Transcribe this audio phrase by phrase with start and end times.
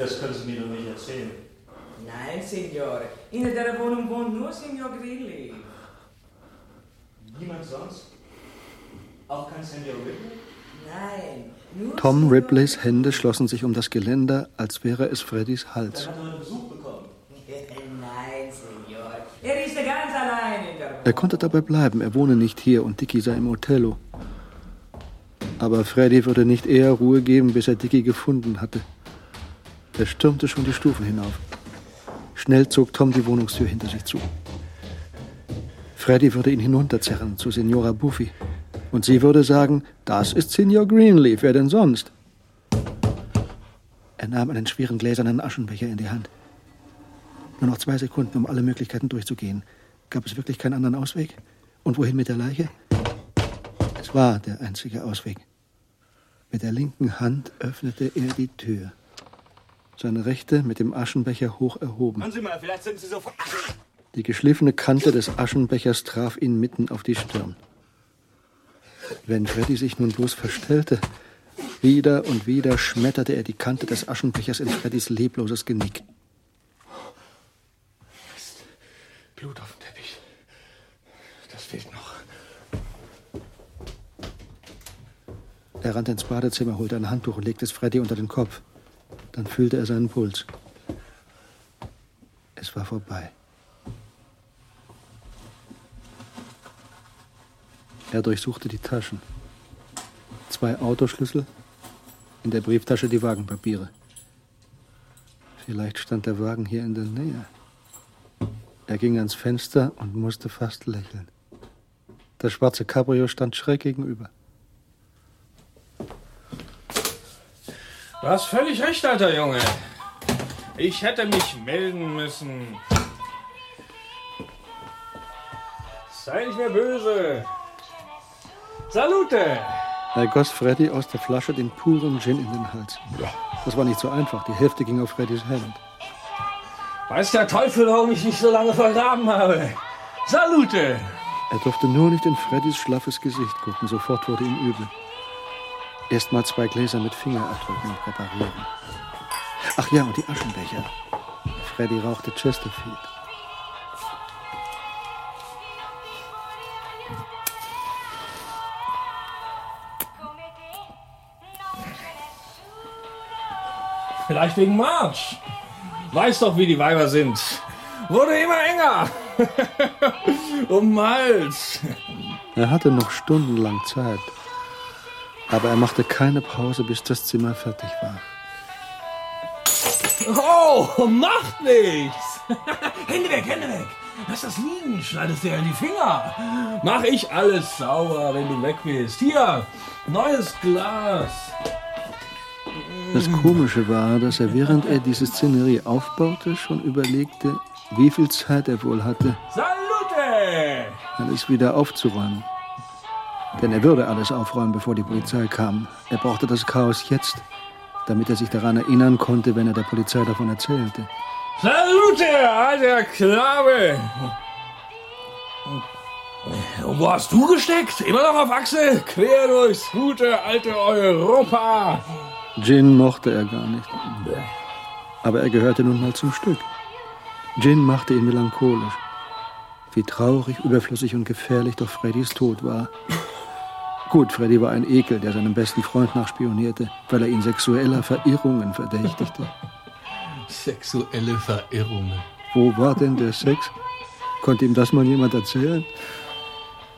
[0.00, 1.30] Das können Sie mir doch nicht erzählen.
[2.06, 3.02] Nein, Signore.
[3.32, 5.52] In der Wohnung wohnt nur Signor Grilli.
[7.38, 8.06] Niemand sonst?
[9.28, 10.38] Auch kein Signor Ripley?
[10.86, 15.74] Nein, nur Tom Signor- Ripleys Hände schlossen sich um das Geländer, als wäre es Freddys
[15.74, 16.06] Hals.
[16.06, 17.04] Er hat einen Besuch bekommen.
[18.00, 19.12] Nein, Signor.
[19.42, 21.00] Er ist ganz allein in der Wohnung.
[21.04, 23.98] Er konnte dabei bleiben, er wohne nicht hier und Dicky sei im Othello.
[25.58, 28.80] Aber Freddy würde nicht eher Ruhe geben, bis er Dicky gefunden hatte.
[29.98, 31.38] Er stürmte schon die Stufen hinauf.
[32.34, 34.18] Schnell zog Tom die Wohnungstür hinter sich zu.
[35.94, 38.30] Freddy würde ihn hinunterzerren zu Signora Buffy.
[38.92, 42.12] Und sie würde sagen, das ist Signor Greenleaf, wer denn sonst?
[44.16, 46.28] Er nahm einen schweren gläsernen Aschenbecher in die Hand.
[47.60, 49.62] Nur noch zwei Sekunden, um alle Möglichkeiten durchzugehen.
[50.08, 51.36] Gab es wirklich keinen anderen Ausweg?
[51.82, 52.68] Und wohin mit der Leiche?
[54.00, 55.36] Es war der einzige Ausweg.
[56.50, 58.92] Mit der linken Hand öffnete er die Tür.
[60.00, 62.22] Seine rechte mit dem Aschenbecher hoch erhoben.
[62.22, 63.22] Hören Sie mal, vielleicht sind Sie so...
[64.14, 67.54] Die geschliffene Kante des Aschenbechers traf ihn mitten auf die Stirn.
[69.26, 70.98] Wenn Freddy sich nun bloß verstellte,
[71.82, 76.02] wieder und wieder schmetterte er die Kante des Aschenbechers in Freddys lebloses Genick.
[79.36, 80.18] Blut auf dem Teppich.
[81.52, 82.14] Das fehlt noch.
[85.82, 88.62] Er rannte ins Badezimmer, holte ein Handtuch und legte es Freddy unter den Kopf.
[89.32, 90.44] Dann fühlte er seinen Puls.
[92.54, 93.30] Es war vorbei.
[98.12, 99.20] Er durchsuchte die Taschen.
[100.48, 101.46] Zwei Autoschlüssel,
[102.42, 103.88] in der Brieftasche die Wagenpapiere.
[105.64, 107.44] Vielleicht stand der Wagen hier in der Nähe.
[108.88, 111.28] Er ging ans Fenster und musste fast lächeln.
[112.38, 114.30] Das schwarze Cabrio stand schräg gegenüber.
[118.20, 119.58] Du hast völlig recht, alter Junge.
[120.76, 122.76] Ich hätte mich melden müssen.
[126.10, 127.44] Sei nicht mehr böse.
[128.90, 129.58] Salute!
[130.14, 132.98] Er goss Freddy aus der Flasche den puren Gin in den Hals.
[133.64, 134.44] Das war nicht so einfach.
[134.44, 135.74] Die Hälfte ging auf Freddys Hemd.
[137.08, 139.72] Weiß der Teufel, warum ich mich so lange vergraben habe.
[140.26, 141.00] Salute!
[141.52, 143.88] Er durfte nur nicht in Freddys schlaffes Gesicht gucken.
[143.88, 144.86] Sofort wurde ihm übel.
[146.10, 148.66] Erst mal zwei Gläser mit Fingerabdrücken präparieren.
[149.76, 150.84] Ach ja, und die Aschenbecher.
[151.76, 152.98] Freddy rauchte Chesterfield.
[164.26, 165.38] Vielleicht wegen March.
[166.12, 167.40] Weiß doch, wie die Weiber sind.
[168.08, 169.08] Wurde immer enger.
[170.68, 171.80] um Hals.
[172.56, 174.18] Er hatte noch stundenlang Zeit.
[175.50, 178.14] Aber er machte keine Pause, bis das Zimmer fertig war.
[180.28, 182.40] Oh, macht nichts.
[183.06, 183.86] Hände weg, Hände weg.
[184.28, 186.34] Lass das liegen, schneidest dir in die Finger.
[186.82, 189.18] Mach ich alles sauber, wenn du weg bist.
[189.18, 189.66] Hier,
[190.06, 191.32] neues Glas.
[193.14, 197.58] Das Komische war, dass er, während er diese Szenerie aufbaute, schon überlegte,
[197.96, 200.86] wie viel Zeit er wohl hatte, Salute!
[201.16, 202.44] alles wieder aufzuräumen.
[203.60, 205.88] Denn er würde alles aufräumen, bevor die Polizei kam.
[206.08, 207.36] Er brauchte das Chaos jetzt,
[208.06, 211.08] damit er sich daran erinnern konnte, wenn er der Polizei davon erzählte.
[211.62, 213.98] Salute, alter Knabe!
[216.84, 218.00] Und wo hast du gesteckt?
[218.00, 219.02] Immer noch auf Achse?
[219.06, 222.00] Quer durchs gute alte Europa.
[222.62, 223.86] Gin mochte er gar nicht.
[225.22, 226.58] Aber er gehörte nun mal zum Stück.
[227.60, 228.94] Gin machte ihn melancholisch.
[229.92, 232.88] Wie traurig, überflüssig und gefährlich doch Freddys Tod war.
[234.10, 238.74] Gut, Freddy war ein Ekel, der seinem besten Freund nachspionierte, weil er ihn sexueller Verirrungen
[238.74, 239.46] verdächtigte.
[240.48, 242.20] Sexuelle Verirrungen.
[242.52, 243.70] Wo war denn der Sex?
[244.42, 245.84] Konnte ihm das mal jemand erzählen?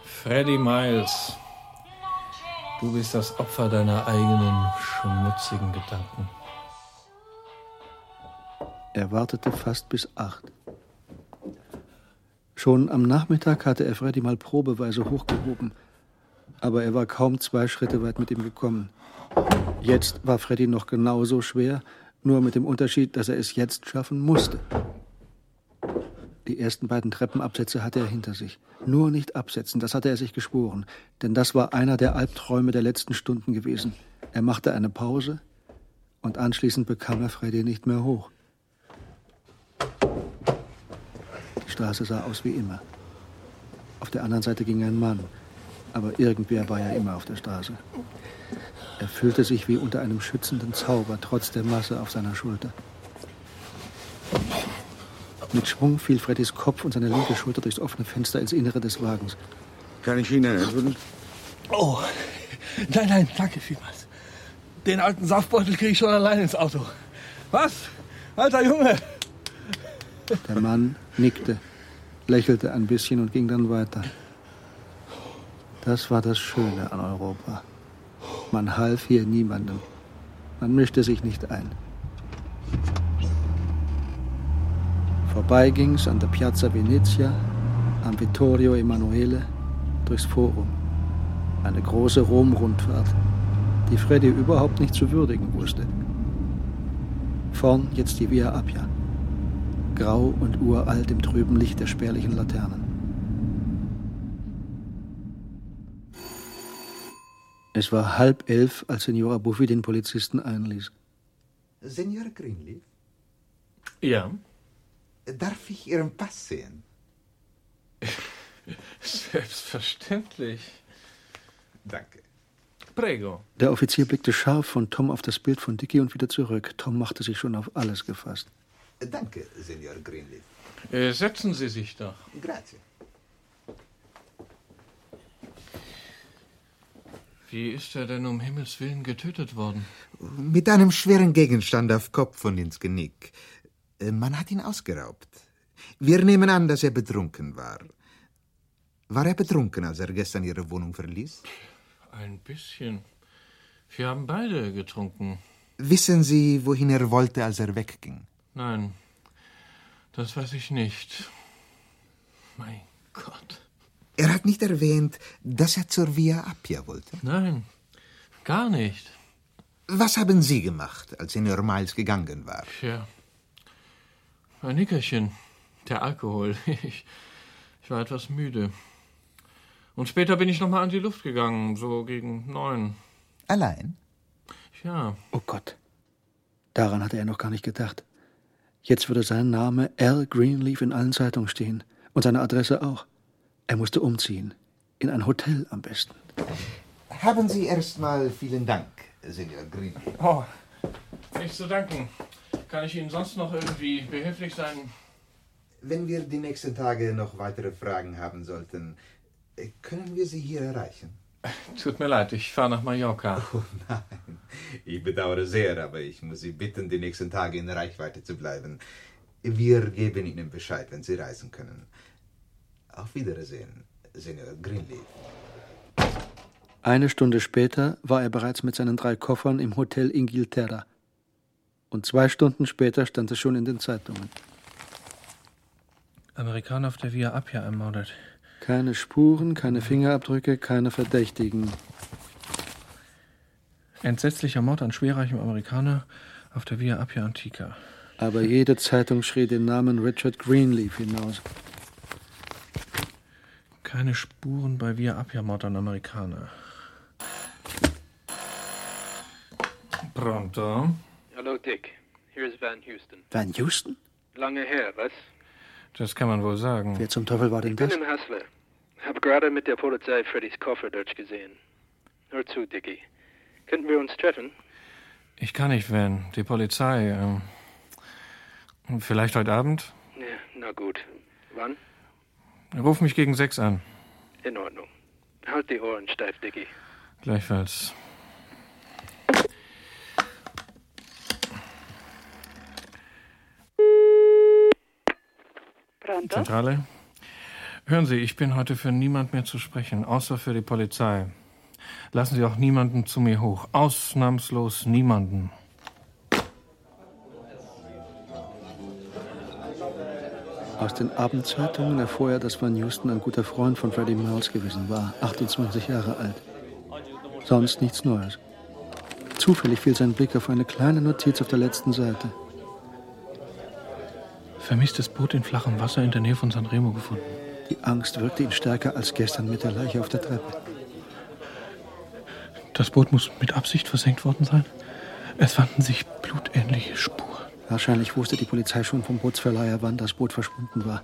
[0.04, 1.36] Freddy Miles,
[2.80, 6.30] du bist das Opfer deiner eigenen schmutzigen Gedanken.
[8.94, 10.44] Er wartete fast bis acht.
[12.54, 15.72] Schon am Nachmittag hatte er Freddy mal probeweise hochgehoben,
[16.62, 18.88] aber er war kaum zwei Schritte weit mit ihm gekommen.
[19.80, 21.82] Jetzt war Freddy noch genauso schwer,
[22.22, 24.60] nur mit dem Unterschied, dass er es jetzt schaffen musste.
[26.46, 28.60] Die ersten beiden Treppenabsätze hatte er hinter sich.
[28.86, 30.86] Nur nicht absetzen, das hatte er sich geschworen,
[31.20, 33.94] denn das war einer der Albträume der letzten Stunden gewesen.
[34.32, 35.40] Er machte eine Pause
[36.20, 38.30] und anschließend bekam er Freddy nicht mehr hoch.
[41.66, 42.80] Die Straße sah aus wie immer.
[43.98, 45.20] Auf der anderen Seite ging ein Mann,
[45.92, 47.72] aber irgendwer war ja immer auf der Straße.
[48.98, 52.72] Er fühlte sich wie unter einem schützenden Zauber, trotz der Masse auf seiner Schulter.
[55.52, 59.02] Mit Schwung fiel Freddys Kopf und seine linke Schulter durchs offene Fenster ins Innere des
[59.02, 59.36] Wagens.
[60.02, 60.96] Kann ich Ihnen helfen?
[61.68, 61.98] Oh,
[62.88, 64.06] nein, nein, danke vielmals.
[64.86, 66.80] Den alten Saftbeutel kriege ich schon allein ins Auto.
[67.50, 67.72] Was?
[68.34, 68.96] Alter Junge!
[70.48, 71.58] Der Mann nickte,
[72.26, 74.02] lächelte ein bisschen und ging dann weiter.
[75.84, 77.60] Das war das Schöne an Europa.
[78.52, 79.80] Man half hier niemandem.
[80.60, 81.68] Man mischte sich nicht ein.
[85.32, 87.32] Vorbei ging's an der Piazza Venezia,
[88.04, 89.42] am Vittorio Emanuele,
[90.04, 90.68] durchs Forum.
[91.64, 93.12] Eine große Rom-Rundfahrt,
[93.90, 95.84] die Freddy überhaupt nicht zu würdigen wusste.
[97.52, 98.86] Vorn jetzt die Via Appia.
[99.96, 102.81] Grau und uralt im trüben Licht der spärlichen Laternen.
[107.72, 110.92] Es war halb elf, als Signora Buffy den Polizisten einließ.
[111.80, 112.82] Senor Greenleaf,
[114.00, 114.30] Ja?
[115.24, 116.82] darf ich Ihren Pass sehen?
[119.00, 120.60] Selbstverständlich.
[121.84, 122.20] Danke.
[122.94, 123.42] Prego.
[123.58, 126.74] Der Offizier blickte scharf von Tom auf das Bild von Dicky und wieder zurück.
[126.76, 128.48] Tom machte sich schon auf alles gefasst.
[129.00, 130.42] Danke, Senor Greenleaf.
[130.92, 132.14] Äh, setzen Sie sich doch.
[132.40, 132.76] Grazie.
[137.52, 139.84] Wie ist er denn um Himmels Willen getötet worden?
[140.18, 143.32] Mit einem schweren Gegenstand auf Kopf und ins Genick.
[144.00, 145.28] Äh, Man hat ihn ausgeraubt.
[145.98, 147.80] Wir nehmen an, dass er betrunken war.
[149.08, 151.42] War er betrunken, als er gestern Ihre Wohnung verließ?
[152.12, 153.04] Ein bisschen.
[153.96, 155.38] Wir haben beide getrunken.
[155.76, 158.26] Wissen Sie, wohin er wollte, als er wegging?
[158.54, 158.94] Nein,
[160.12, 161.30] das weiß ich nicht.
[162.56, 162.80] Mein
[163.12, 163.61] Gott.
[164.22, 167.18] Er hat nicht erwähnt, dass er zur Via Appia wollte.
[167.22, 167.64] Nein,
[168.44, 169.10] gar nicht.
[169.88, 172.62] Was haben Sie gemacht, als Senor Miles gegangen war?
[172.78, 173.08] Tja.
[174.62, 175.32] Ein Nickerchen.
[175.88, 176.54] Der Alkohol.
[176.66, 177.04] Ich,
[177.82, 178.70] ich war etwas müde.
[179.96, 182.94] Und später bin ich nochmal an die Luft gegangen, so gegen neun.
[183.48, 183.96] Allein?
[184.84, 185.76] Ja, Oh Gott.
[186.74, 188.04] Daran hatte er noch gar nicht gedacht.
[188.84, 191.82] Jetzt würde sein Name Al Greenleaf in allen Zeitungen stehen.
[192.12, 193.04] Und seine Adresse auch.
[193.66, 194.54] Er musste umziehen.
[194.98, 196.14] In ein Hotel am besten.
[197.10, 198.86] Haben Sie erstmal vielen Dank,
[199.22, 200.14] Senor Greenleaf.
[200.20, 200.44] Oh,
[201.38, 202.08] nicht zu danken.
[202.68, 204.90] Kann ich Ihnen sonst noch irgendwie behilflich sein?
[205.80, 208.96] Wenn wir die nächsten Tage noch weitere Fragen haben sollten,
[209.56, 211.10] äh, können wir Sie hier erreichen?
[211.82, 213.42] Tut mir leid, ich fahre nach Mallorca.
[213.52, 214.38] Oh nein,
[214.84, 218.78] ich bedauere sehr, aber ich muss Sie bitten, die nächsten Tage in Reichweite zu bleiben.
[219.42, 221.86] Wir geben Ihnen Bescheid, wenn Sie reisen können.
[222.94, 223.84] Auf Wiedersehen,
[224.14, 225.00] Senor Greenleaf.
[226.82, 230.84] Eine Stunde später war er bereits mit seinen drei Koffern im Hotel Ingilterra.
[231.88, 234.28] Und zwei Stunden später stand es schon in den Zeitungen.
[236.34, 238.12] Amerikaner auf der Via Appia ermordet.
[238.60, 241.70] Keine Spuren, keine Fingerabdrücke, keine Verdächtigen.
[244.02, 246.04] Entsetzlicher Mord an schwerreichem Amerikaner
[246.54, 247.76] auf der Via Appia Antica.
[248.18, 251.40] Aber jede Zeitung schrie den Namen Richard Greenleaf hinaus.
[253.92, 256.48] Keine Spuren bei Via Appia Mord an Amerikaner.
[260.14, 260.88] Pronto?
[261.36, 261.90] Hallo Dick,
[262.32, 263.18] hier ist Van Houston.
[263.30, 263.94] Van Houston?
[264.34, 265.12] Lange her, was?
[265.98, 266.98] Das kann man wohl sagen.
[266.98, 267.98] Wer zum Teufel war denn Ich bin das?
[267.98, 268.40] im Hustler.
[269.04, 271.52] Hab gerade mit der Polizei Freddys Koffer durchgesehen.
[272.30, 272.98] Hör zu, Dickie.
[273.66, 274.52] Könnten wir uns treffen?
[275.36, 276.24] Ich kann nicht, Van.
[276.34, 277.10] Die Polizei.
[277.10, 277.42] Ähm,
[279.00, 279.92] vielleicht heute Abend?
[280.18, 280.98] Ja, na gut.
[281.54, 281.76] Wann?
[282.78, 283.82] Ruf mich gegen sechs an.
[284.44, 284.86] In Ordnung.
[285.46, 286.66] Halt die Ohren steif, Dickie.
[287.22, 287.94] Gleichfalls.
[296.00, 296.34] Pronto?
[296.34, 296.84] Zentrale?
[297.86, 301.26] Hören Sie, ich bin heute für niemand mehr zu sprechen, außer für die Polizei.
[302.12, 303.68] Lassen Sie auch niemanden zu mir hoch.
[303.72, 305.50] Ausnahmslos niemanden.
[310.82, 314.88] Aus den Abendzeitungen erfuhr er, dass Van Houston ein guter Freund von Freddie Miles gewesen
[314.88, 316.34] war, 28 Jahre alt.
[317.44, 318.40] Sonst nichts Neues.
[319.38, 322.32] Zufällig fiel sein Blick auf eine kleine Notiz auf der letzten Seite.
[324.58, 327.22] Vermisstes Boot in flachem Wasser in der Nähe von San Remo gefunden.
[327.70, 330.62] Die Angst wirkte ihn stärker als gestern mit der Leiche auf der Treppe.
[332.72, 334.64] Das Boot muss mit Absicht versenkt worden sein.
[335.38, 337.31] Es fanden sich blutähnliche Spuren.
[337.72, 341.02] Wahrscheinlich wusste die Polizei schon vom Bootsverleiher, wann das Boot verschwunden war.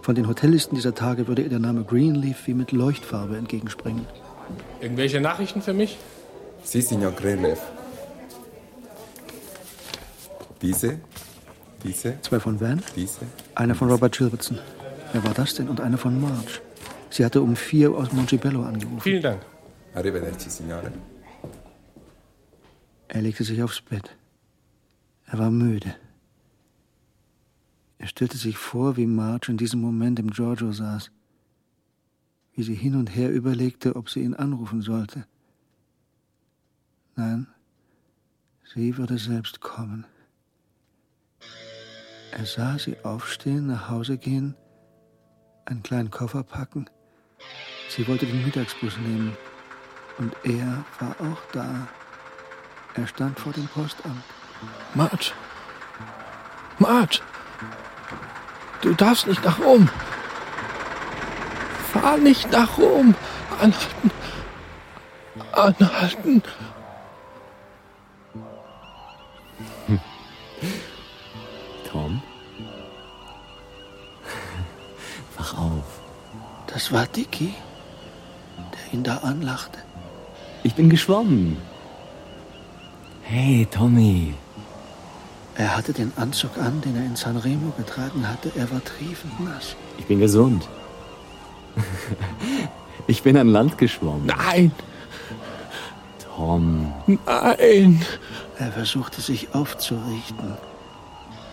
[0.00, 4.06] Von den Hotellisten dieser Tage würde ihr der Name Greenleaf wie mit Leuchtfarbe entgegenspringen.
[4.80, 5.98] Irgendwelche Nachrichten für mich?
[6.62, 7.60] Sie, Signor Grelev.
[10.62, 11.00] Diese,
[11.82, 12.82] diese, Zwei von Van?
[12.96, 13.20] diese.
[13.54, 14.58] Eine von Robert Gilbertson.
[15.12, 15.68] Wer war das denn?
[15.68, 16.62] Und eine von Marge.
[17.10, 19.02] Sie hatte um vier aus Montebello angerufen.
[19.02, 19.42] Vielen Dank.
[19.94, 20.90] Arrivederci, Signore.
[23.08, 24.16] Er legte sich aufs Bett.
[25.26, 25.94] Er war müde.
[27.98, 31.10] Er stellte sich vor, wie Marge in diesem Moment im Giorgio saß,
[32.52, 35.26] wie sie hin und her überlegte, ob sie ihn anrufen sollte.
[37.16, 37.46] Nein,
[38.74, 40.04] sie würde selbst kommen.
[42.32, 44.56] Er sah sie aufstehen, nach Hause gehen,
[45.64, 46.90] einen kleinen Koffer packen.
[47.88, 49.36] Sie wollte den Mittagsbus nehmen.
[50.18, 51.88] Und er war auch da.
[52.94, 54.22] Er stand vor dem Postamt.
[54.94, 55.32] Marge.
[56.78, 57.20] Marge.
[58.80, 59.88] Du darfst nicht nach Rom.
[61.92, 63.14] Fahr nicht nach Rom.
[63.60, 64.10] Anhalten.
[65.52, 66.42] Anhalten.
[71.90, 72.22] Tom?
[75.36, 75.84] Wach auf.
[76.66, 77.54] Das war Dicky,
[78.58, 79.78] der ihn da anlachte.
[80.62, 81.56] Ich bin geschwommen.
[83.22, 84.34] Hey, Tommy.
[85.56, 88.50] Er hatte den Anzug an, den er in Sanremo getragen hatte.
[88.56, 89.76] Er war triefend nass.
[89.98, 90.68] Ich bin gesund.
[93.06, 94.24] Ich bin an Land geschwommen.
[94.24, 94.72] Nein,
[96.24, 96.90] Tom.
[97.26, 98.02] nein.
[98.58, 100.56] Er versuchte sich aufzurichten.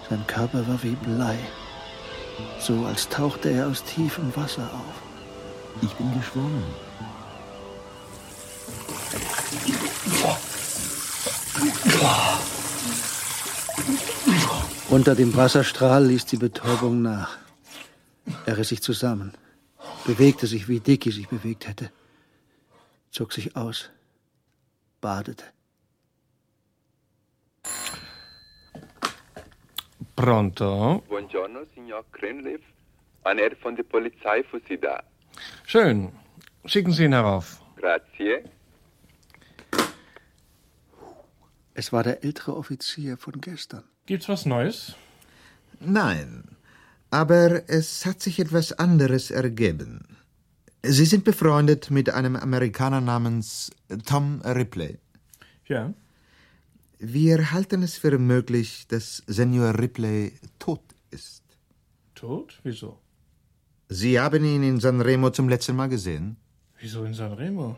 [0.10, 1.38] Sein Körper war wie Blei.
[2.60, 5.82] So als tauchte er aus tiefem Wasser auf.
[5.82, 6.64] Ich bin geschwommen.
[14.92, 17.38] Unter dem Wasserstrahl ließ die Betäubung nach.
[18.46, 19.32] Er riss sich zusammen,
[20.06, 21.94] bewegte sich, wie Dicky sich bewegt hätte,
[23.10, 23.90] zog sich aus,
[25.00, 25.46] badete.
[30.18, 31.02] Pronto.
[31.08, 32.62] Buongiorno, signor Cranleaf.
[33.24, 35.02] Einer von der Polizei für Sie da.
[35.66, 36.12] Schön.
[36.66, 37.62] Schicken Sie ihn herauf.
[37.78, 38.44] Grazie.
[41.76, 43.86] Es war der ältere Offizier von gestern.
[44.12, 44.94] Gibt's was Neues?
[45.80, 46.44] Nein,
[47.12, 50.18] aber es hat sich etwas anderes ergeben.
[50.84, 53.72] Sie sind befreundet mit einem Amerikaner namens
[54.06, 55.00] Tom Ripley.
[55.66, 55.94] Ja.
[57.00, 61.44] Wir halten es für möglich, dass Senior Ripley tot ist.
[62.14, 62.60] Tot?
[62.64, 63.00] Wieso?
[63.88, 66.36] Sie haben ihn in Sanremo zum letzten Mal gesehen?
[66.82, 67.78] Wieso in Sanremo?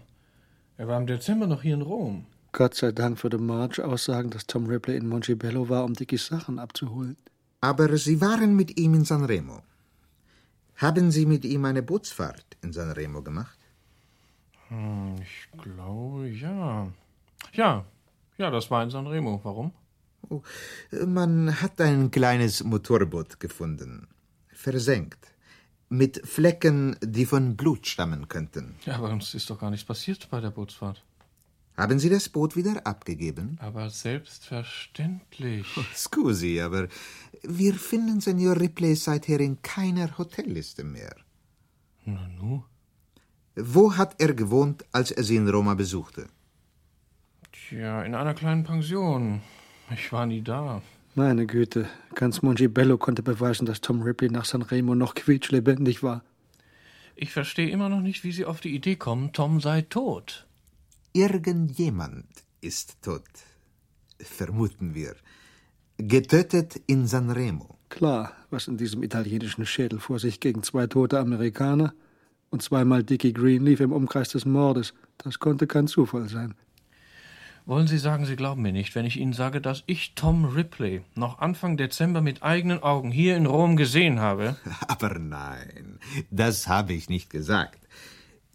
[0.77, 2.25] Er war im Dezember noch hier in Rom.
[2.53, 6.59] Gott sei Dank würde Marge aussagen, dass Tom Ripley in Montebello war, um Dickys Sachen
[6.59, 7.17] abzuholen.
[7.61, 9.63] Aber Sie waren mit ihm in Sanremo.
[10.75, 13.57] Haben Sie mit ihm eine Bootsfahrt in Sanremo gemacht?
[14.67, 16.91] Hm, ich glaube, ja.
[17.53, 17.85] Ja,
[18.37, 19.39] ja, das war in Sanremo.
[19.43, 19.71] Warum?
[20.29, 20.43] Oh,
[21.07, 24.07] man hat ein kleines Motorboot gefunden.
[24.49, 25.27] Versenkt.
[25.89, 28.75] Mit Flecken, die von Blut stammen könnten.
[28.85, 31.03] Ja, aber uns ist doch gar nichts passiert bei der Bootsfahrt.
[31.75, 33.57] Haben Sie das Boot wieder abgegeben?
[33.59, 35.65] Aber selbstverständlich.
[35.95, 36.87] Scusi, aber
[37.41, 41.15] wir finden Senior Ripley seither in keiner Hotelliste mehr.
[42.05, 42.63] Na nu?
[43.55, 46.27] Wo hat er gewohnt, als er Sie in Roma besuchte?
[47.51, 49.41] Tja, in einer kleinen Pension.
[49.91, 50.81] Ich war nie da.
[51.15, 56.23] Meine Güte, ganz Montebello konnte beweisen, dass Tom Ripley nach Sanremo noch quietschlebendig war.
[57.15, 60.47] Ich verstehe immer noch nicht, wie Sie auf die Idee kommen, Tom sei tot.
[61.15, 62.25] Irgendjemand
[62.59, 63.21] ist tot.
[64.19, 65.15] Vermuten wir.
[65.97, 67.77] Getötet in Sanremo.
[67.89, 71.93] Klar, was in diesem italienischen Schädel vor sich gegen zwei tote Amerikaner
[72.49, 74.95] und zweimal Dickie Greenleaf im Umkreis des Mordes.
[75.19, 76.55] Das konnte kein Zufall sein.
[77.67, 81.03] Wollen Sie sagen, Sie glauben mir nicht, wenn ich Ihnen sage, dass ich Tom Ripley
[81.13, 84.55] noch Anfang Dezember mit eigenen Augen hier in Rom gesehen habe?
[84.87, 85.99] Aber nein,
[86.31, 87.82] das habe ich nicht gesagt.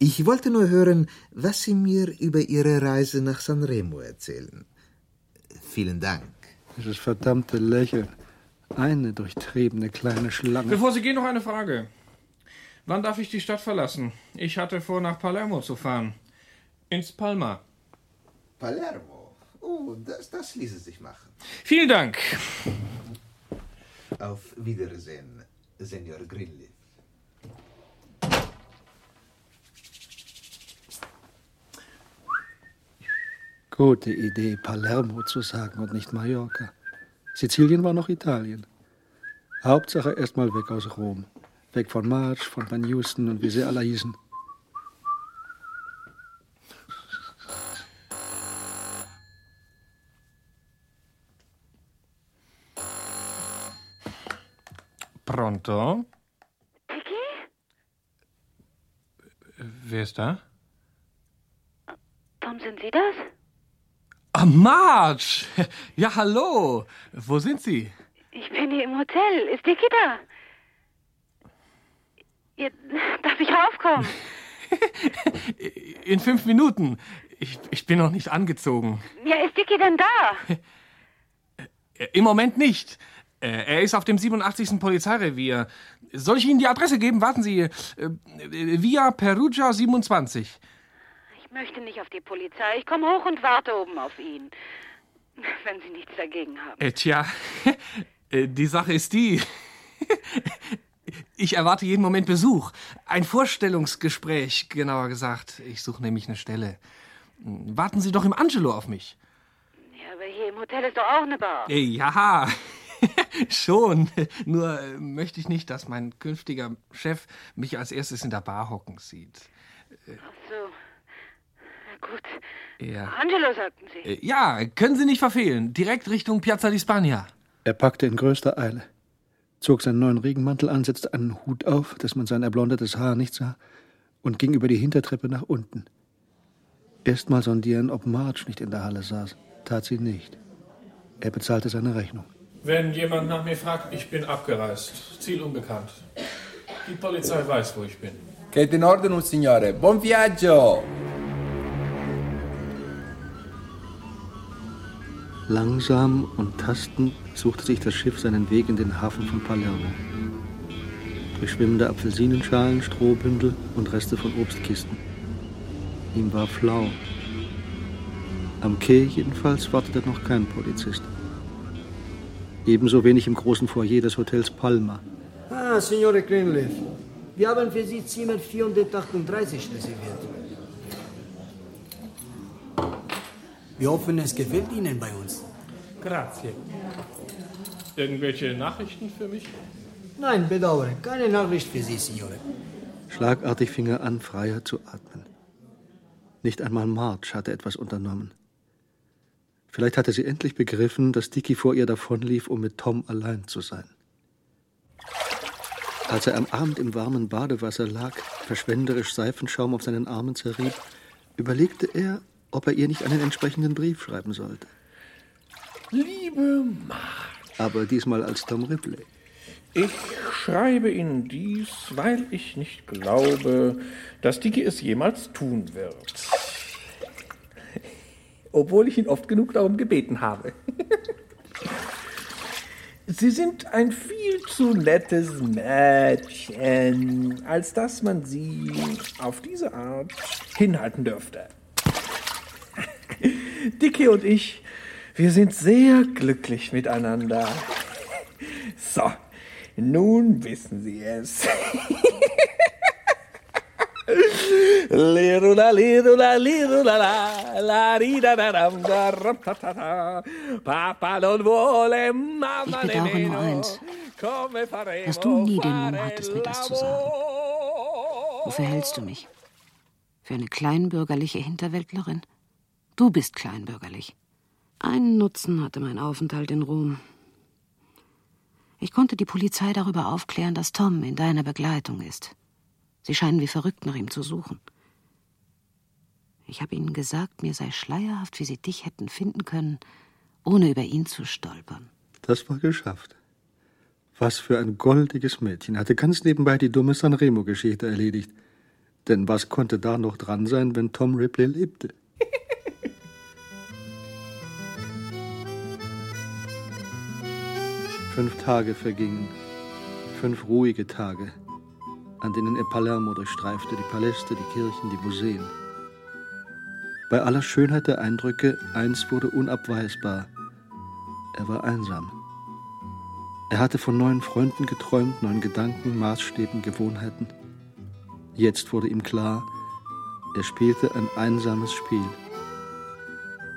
[0.01, 4.65] Ich wollte nur hören, was Sie mir über Ihre Reise nach Sanremo erzählen.
[5.71, 6.23] Vielen Dank.
[6.77, 8.09] Dieses verdammte Lächeln.
[8.77, 10.69] Eine durchtriebene kleine Schlange.
[10.69, 11.89] Bevor Sie gehen, noch eine Frage.
[12.87, 14.13] Wann darf ich die Stadt verlassen?
[14.37, 16.15] Ich hatte vor, nach Palermo zu fahren.
[16.89, 17.61] Ins Palma.
[18.59, 19.37] Palermo.
[19.61, 21.29] Oh, das, das ließe sich machen.
[21.65, 22.19] Vielen Dank.
[24.19, 25.43] Auf Wiedersehen,
[25.79, 26.71] Senior Grilli.
[33.79, 36.73] Gute Idee, Palermo zu sagen und nicht Mallorca.
[37.33, 38.67] Sizilien war noch Italien.
[39.63, 41.27] Hauptsache erstmal weg aus Rom.
[41.75, 44.17] Weg von March, von Van Houston und wie sie alle hießen.
[55.25, 56.05] Pronto?
[56.91, 57.15] Dicky?
[59.57, 60.43] Wer ist da?
[62.41, 63.28] Tom, sind Sie das?
[64.49, 65.45] Marge!
[65.97, 66.85] Ja, hallo!
[67.13, 67.91] Wo sind Sie?
[68.31, 69.49] Ich bin hier im Hotel.
[69.55, 70.19] Ist Dicky da?
[72.57, 72.69] Ja,
[73.23, 74.07] darf ich raufkommen?
[76.05, 76.99] In fünf Minuten.
[77.41, 79.01] Ich, ich bin noch nicht angezogen.
[79.25, 80.55] Ja, ist Dicky denn da?
[81.99, 82.99] Äh, Im Moment nicht.
[83.41, 84.79] Äh, Er ist auf dem 87.
[84.81, 85.69] Polizeirevier.
[86.13, 87.21] Soll ich Ihnen die Adresse geben?
[87.21, 87.61] Warten Sie.
[87.61, 87.71] Äh,
[88.51, 90.59] Via Perugia 27.
[91.49, 92.77] Ich möchte nicht auf die Polizei.
[92.79, 94.51] Ich komme hoch und warte oben auf ihn.
[95.65, 96.79] Wenn Sie nichts dagegen haben.
[96.79, 97.25] Äh, tja,
[98.31, 99.41] äh, die Sache ist die.
[101.37, 102.73] Ich erwarte jeden Moment Besuch.
[103.07, 105.61] Ein Vorstellungsgespräch, genauer gesagt.
[105.61, 106.79] Ich suche nämlich eine Stelle.
[107.39, 109.17] Warten Sie doch im Angelo auf mich.
[109.93, 111.71] Ja, aber hier im Hotel ist doch auch eine Bar.
[111.71, 112.49] Äh, Ja,
[113.49, 114.11] schon.
[114.45, 118.69] Nur äh, möchte ich nicht, dass mein künftiger Chef mich als erstes in der Bar
[118.69, 119.41] hocken sieht.
[120.09, 120.71] Ach so.
[122.01, 122.23] Gut.
[122.81, 123.13] Ja.
[123.21, 124.09] Angelo, sagten Sie.
[124.09, 125.73] Äh, Ja, können Sie nicht verfehlen.
[125.75, 127.27] Direkt Richtung Piazza di Spagna.
[127.65, 128.83] Er packte in größter Eile,
[129.61, 133.35] zog seinen neuen Regenmantel an, setzte einen Hut auf, dass man sein erblondetes Haar nicht
[133.35, 133.57] sah,
[134.23, 135.85] und ging über die Hintertreppe nach unten.
[137.05, 139.37] Erst mal sondieren, ob Marge nicht in der Halle saß.
[139.65, 140.39] Tat sie nicht.
[141.21, 142.25] Er bezahlte seine Rechnung.
[142.63, 145.21] Wenn jemand nach mir fragt, ich bin abgereist.
[145.21, 145.91] Ziel unbekannt.
[146.89, 148.11] Die Polizei weiß, wo ich bin.
[148.51, 149.73] Geht in Ordnung, Signore.
[149.75, 150.83] Buon viaggio!
[155.51, 159.87] Langsam und tastend suchte sich das Schiff seinen Weg in den Hafen von Palermo.
[161.39, 164.95] Durch schwimmende Apfelsinenschalen, Strohbündel und Reste von Obstkisten.
[166.15, 166.89] Ihm war flau.
[168.61, 171.03] Am Quai jedenfalls wartete noch kein Polizist.
[172.67, 175.01] Ebenso wenig im großen Foyer des Hotels Palma.
[175.49, 176.73] Ah, Signore Greenleaf.
[177.37, 180.38] Wir haben für Sie Zimmer 438 reserviert.
[183.79, 185.45] Wir hoffen, es gefällt Ihnen bei uns.
[186.03, 186.53] Grazie.
[187.97, 189.45] Irgendwelche Nachrichten für mich?
[190.19, 190.93] Nein, bedauere.
[191.03, 192.39] Keine Nachricht für Sie, Signore.
[193.09, 195.25] Schlagartig fing er an, freier zu atmen.
[196.43, 198.33] Nicht einmal Marge hatte etwas unternommen.
[199.69, 203.61] Vielleicht hatte sie endlich begriffen, dass Dicky vor ihr davonlief, um mit Tom allein zu
[203.61, 203.85] sein.
[206.09, 210.73] Als er am Abend im warmen Badewasser lag, verschwenderisch Seifenschaum auf seinen Armen zerrieb,
[211.37, 214.67] überlegte er, ob er ihr nicht einen entsprechenden Brief schreiben sollte.
[215.91, 217.03] Liebe Marge,
[217.59, 219.05] Aber diesmal als Tom Ripley.
[219.75, 219.91] ich
[220.33, 223.79] schreibe Ihnen dies, weil ich nicht glaube,
[224.23, 226.15] dass Dicky es jemals tun wird.
[228.53, 230.53] Obwohl ich ihn oft genug darum gebeten habe.
[233.07, 238.71] Sie sind ein viel zu nettes Mädchen, als dass man Sie
[239.19, 240.13] auf diese Art
[240.57, 241.49] hinhalten dürfte.
[243.81, 244.63] Dicky und ich,
[245.15, 247.49] wir sind sehr glücklich miteinander.
[248.77, 249.11] So,
[249.77, 251.47] nun wissen Sie es.
[254.91, 260.23] Lirula, lirula, lirula, la, la, ri, da, da, dam, da, ram, ta, ta, ta.
[260.65, 263.81] Papa non vuole, mamma Ich bedauere nur eins,
[265.05, 267.05] dass du nie den Mumm hattest, mir das zu sagen.
[268.45, 269.29] Wofür hältst du mich?
[270.23, 272.23] Für eine kleinbürgerliche Hinterwäldlerin?
[272.99, 274.17] Du bist kleinbürgerlich.
[274.81, 276.99] Einen Nutzen hatte mein Aufenthalt in Rom.
[278.81, 282.35] Ich konnte die Polizei darüber aufklären, dass Tom in deiner Begleitung ist.
[283.05, 284.59] Sie scheinen wie verrückt nach ihm zu suchen.
[286.49, 289.79] Ich habe ihnen gesagt, mir sei schleierhaft, wie sie dich hätten finden können,
[290.43, 291.91] ohne über ihn zu stolpern.
[292.23, 293.15] Das war geschafft.
[294.19, 295.79] Was für ein goldiges Mädchen.
[295.79, 298.33] Hatte ganz nebenbei die dumme Sanremo-Geschichte erledigt.
[299.07, 301.95] Denn was konnte da noch dran sein, wenn Tom Ripley lebte?
[308.19, 309.29] Fünf Tage vergingen.
[310.21, 311.31] Fünf ruhige Tage,
[312.19, 315.45] an denen er Palermo durchstreifte, die Paläste, die Kirchen, die Museen.
[317.11, 320.27] Bei aller Schönheit der Eindrücke, eins wurde unabweisbar.
[321.37, 322.11] Er war einsam.
[323.53, 327.29] Er hatte von neuen Freunden geträumt, neuen Gedanken, Maßstäben, Gewohnheiten.
[328.35, 329.45] Jetzt wurde ihm klar,
[330.35, 332.09] er spielte ein einsames Spiel.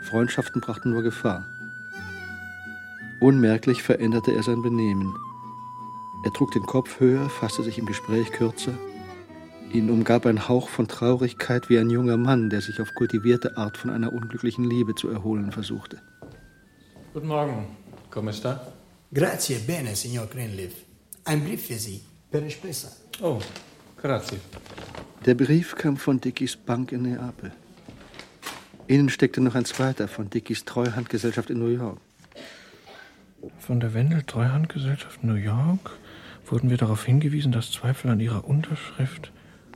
[0.04, 1.51] Freundschaften brachten nur Gefahr.
[3.22, 5.16] Unmerklich veränderte er sein Benehmen.
[6.26, 8.74] Er trug den Kopf höher, fasste sich im Gespräch kürzer.
[9.72, 13.78] Ihn umgab ein Hauch von Traurigkeit wie ein junger Mann, der sich auf kultivierte Art
[13.78, 16.02] von einer unglücklichen Liebe zu erholen versuchte.
[17.14, 17.68] Guten Morgen.
[18.32, 18.74] Sta?
[19.14, 20.74] Grazie bene, Signor Greenleaf.
[21.24, 22.02] Ein Brief für Sie.
[22.32, 22.88] Per Espresso.
[23.22, 23.40] Oh,
[24.02, 24.40] grazie.
[25.28, 27.52] Der Brief kam von Dickies Bank in Neapel.
[28.88, 32.00] Innen steckte noch ein zweiter von Dickies Treuhandgesellschaft in New York.
[33.62, 35.92] Von der Wendel Treuhandgesellschaft New York
[36.48, 39.32] wurden wir darauf hingewiesen, dass Zweifel an ihrer Unterschrift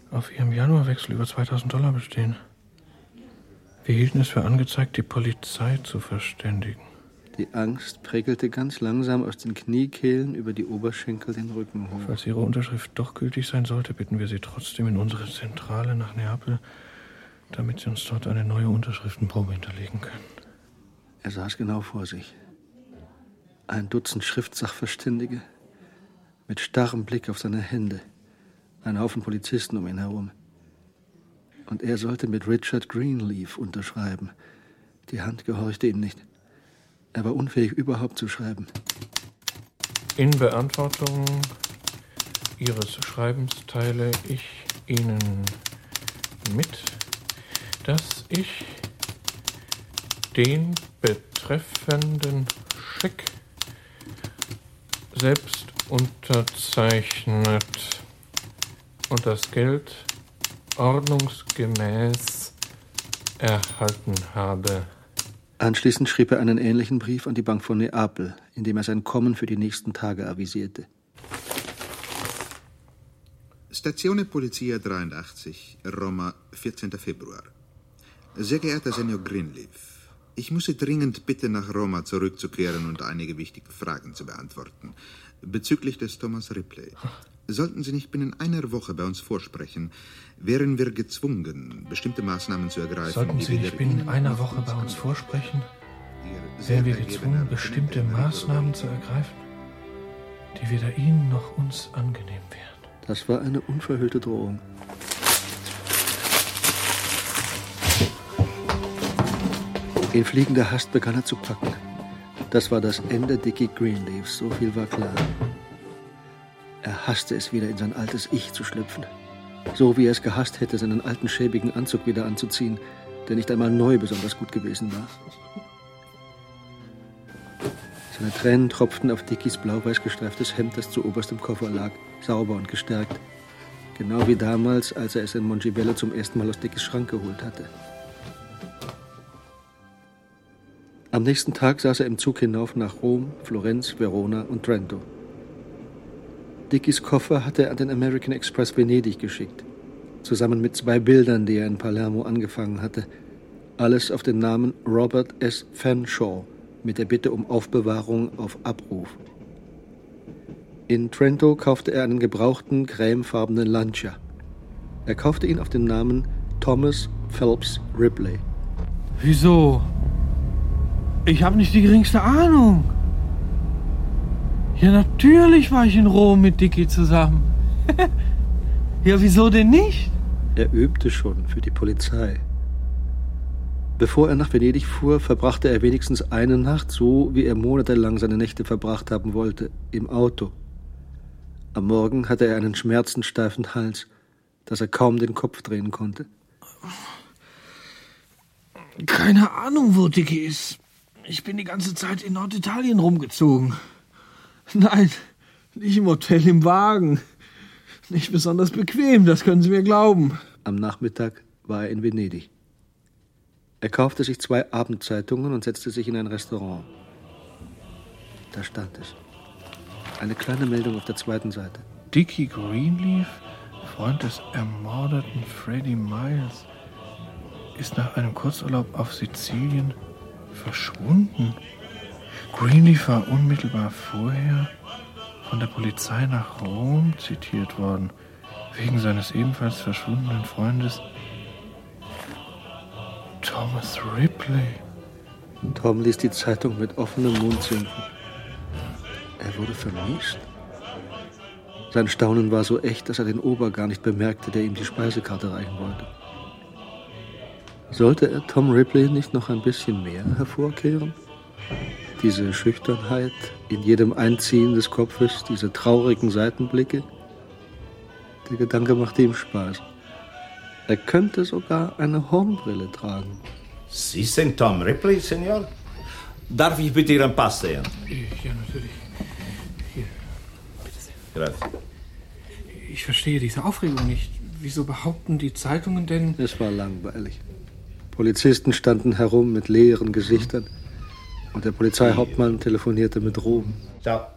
[0.09, 2.35] auf ihrem Januarwechsel über 2000 Dollar bestehen.
[3.85, 6.81] Wir hielten es für angezeigt, die Polizei zu verständigen.
[7.37, 11.99] Die Angst prägelte ganz langsam aus den Kniekehlen über die Oberschenkel den Rücken hoch.
[12.07, 16.15] Falls Ihre Unterschrift doch gültig sein sollte, bitten wir Sie trotzdem in unsere Zentrale nach
[16.15, 16.59] Neapel,
[17.51, 20.25] damit Sie uns dort eine neue Unterschriftenprobe hinterlegen können.
[21.21, 22.33] Er saß genau vor sich.
[23.67, 25.41] Ein Dutzend Schriftsachverständige
[26.47, 27.99] mit starrem Blick auf seine Hände.
[28.83, 30.29] Ein Haufen Polizisten um ihn herum.
[31.65, 34.29] Und er sollte mit Richard Greenleaf unterschreiben.
[35.09, 36.23] Die Hand gehorchte ihm nicht.
[37.13, 38.67] Er war unfähig, überhaupt zu schreiben.
[40.15, 41.25] In Beantwortung
[42.59, 44.43] Ihres Schreibens teile ich
[44.85, 45.43] Ihnen
[46.53, 46.83] mit,
[47.83, 48.63] dass ich
[50.35, 52.45] den betreffenden
[52.77, 53.23] Scheck
[55.19, 57.65] selbst unterzeichnet
[59.09, 59.95] und das Geld
[60.77, 62.53] ordnungsgemäß
[63.39, 64.85] erhalten habe.
[65.57, 69.03] Anschließend schrieb er einen ähnlichen Brief an die Bank von Neapel, in dem er sein
[69.03, 70.87] Kommen für die nächsten Tage avisierte.
[73.71, 76.91] Stazione Polizia 83, Roma, 14.
[76.91, 77.43] Februar.
[78.35, 79.94] Sehr geehrter Senior Greenleaf,
[80.35, 84.93] ich muss Sie dringend bitten, nach Roma zurückzukehren und einige wichtige Fragen zu beantworten.
[85.41, 86.91] Bezüglich des Thomas Ripley.
[87.47, 89.91] Sollten Sie nicht binnen einer Woche bei uns vorsprechen,
[90.37, 93.13] wären wir gezwungen, bestimmte Maßnahmen zu ergreifen.
[93.13, 95.61] Sollten die Sie nicht weder binnen Ihnen einer noch Woche uns bei uns vorsprechen,
[96.67, 99.35] wären wir gezwungen, bestimmte Maßnahmen zu ergreifen,
[100.59, 102.75] die weder Ihnen noch uns angenehm wären.
[103.07, 104.59] Das war eine unverhüllte Drohung.
[110.15, 111.73] In fliegender Hast begann er zu packen.
[112.49, 115.13] Das war das Ende Dickie Greenleafs, so viel war klar.
[116.83, 119.05] Er hasste es wieder, in sein altes Ich zu schlüpfen.
[119.73, 122.79] So wie er es gehasst hätte, seinen alten schäbigen Anzug wieder anzuziehen,
[123.27, 125.05] der nicht einmal neu besonders gut gewesen war.
[128.17, 132.55] Seine Tränen tropften auf Dickies blau-weiß gestreiftes Hemd, das zu oberst im Koffer lag, sauber
[132.55, 133.19] und gestärkt.
[133.97, 137.43] Genau wie damals, als er es in Mongibello zum ersten Mal aus Dickies Schrank geholt
[137.43, 137.65] hatte.
[141.15, 144.99] Am nächsten Tag saß er im Zug hinauf nach Rom, Florenz, Verona und Trento.
[146.73, 149.63] Dickies Koffer hatte er an den American Express Venedig geschickt,
[150.23, 153.05] zusammen mit zwei Bildern, die er in Palermo angefangen hatte.
[153.77, 155.65] Alles auf den Namen Robert S.
[155.71, 156.43] Fanshawe
[156.83, 159.07] mit der Bitte um Aufbewahrung auf Abruf.
[160.89, 164.17] In Trento kaufte er einen gebrauchten, cremefarbenen Lancia.
[165.05, 166.27] Er kaufte ihn auf den Namen
[166.59, 168.37] Thomas Phelps Ripley.
[169.21, 169.81] Wieso?
[171.25, 172.83] Ich habe nicht die geringste Ahnung.
[174.79, 177.43] Ja, natürlich war ich in Rom mit Dicky zusammen.
[179.03, 180.11] ja, wieso denn nicht?
[180.55, 182.39] Er übte schon für die Polizei.
[183.97, 188.37] Bevor er nach Venedig fuhr, verbrachte er wenigstens eine Nacht so, wie er monatelang seine
[188.37, 190.51] Nächte verbracht haben wollte, im Auto.
[191.73, 194.07] Am Morgen hatte er einen schmerzensteifen Hals,
[194.65, 196.25] dass er kaum den Kopf drehen konnte.
[199.05, 200.79] Keine Ahnung, wo Dicky ist.
[201.27, 203.73] Ich bin die ganze Zeit in Norditalien rumgezogen.
[204.73, 205.09] Nein,
[205.73, 207.19] nicht im Hotel, im Wagen.
[208.09, 210.37] Nicht besonders bequem, das können Sie mir glauben.
[210.63, 212.51] Am Nachmittag war er in Venedig.
[213.81, 216.85] Er kaufte sich zwei Abendzeitungen und setzte sich in ein Restaurant.
[218.51, 219.15] Da stand es.
[220.19, 221.81] Eine kleine Meldung auf der zweiten Seite.
[222.13, 223.27] Dickie Greenleaf,
[223.95, 226.65] Freund des ermordeten Freddie Miles,
[227.77, 229.93] ist nach einem Kurzurlaub auf Sizilien
[230.55, 231.53] verschwunden.
[232.53, 234.69] Greenleaf war unmittelbar vorher
[235.49, 238.09] von der Polizei nach Rom zitiert worden,
[238.77, 241.01] wegen seines ebenfalls verschwundenen Freundes
[243.41, 244.79] Thomas Ripley.
[245.75, 247.87] Tom ließ die Zeitung mit offenem Mund sinken.
[249.39, 250.39] Er wurde vermisst.
[251.91, 254.83] Sein Staunen war so echt, dass er den Ober gar nicht bemerkte, der ihm die
[254.83, 256.05] Speisekarte reichen wollte.
[257.91, 261.13] Sollte er Tom Ripley nicht noch ein bisschen mehr hervorkehren?
[262.21, 263.31] Diese Schüchternheit
[263.69, 267.03] in jedem Einziehen des Kopfes, diese traurigen Seitenblicke?
[268.49, 269.81] Der Gedanke machte ihm Spaß.
[270.87, 273.39] Er könnte sogar eine Hornbrille tragen.
[273.89, 275.67] Sie sind Tom Ripley, Senor?
[276.49, 277.81] Darf ich bitte Ihren Pass sehen?
[278.43, 278.91] Ja, natürlich.
[279.93, 280.03] Hier,
[280.83, 280.99] bitte
[281.33, 281.77] Grazie.
[282.91, 284.29] Ich verstehe diese Aufregung nicht.
[284.59, 286.35] Wieso behaupten die Zeitungen denn...
[286.37, 287.39] Es war langweilig.
[288.15, 290.67] Polizisten standen herum mit leeren Gesichtern
[291.53, 293.73] und der Polizeihauptmann telefonierte mit Rom.
[294.01, 294.27] Ciao.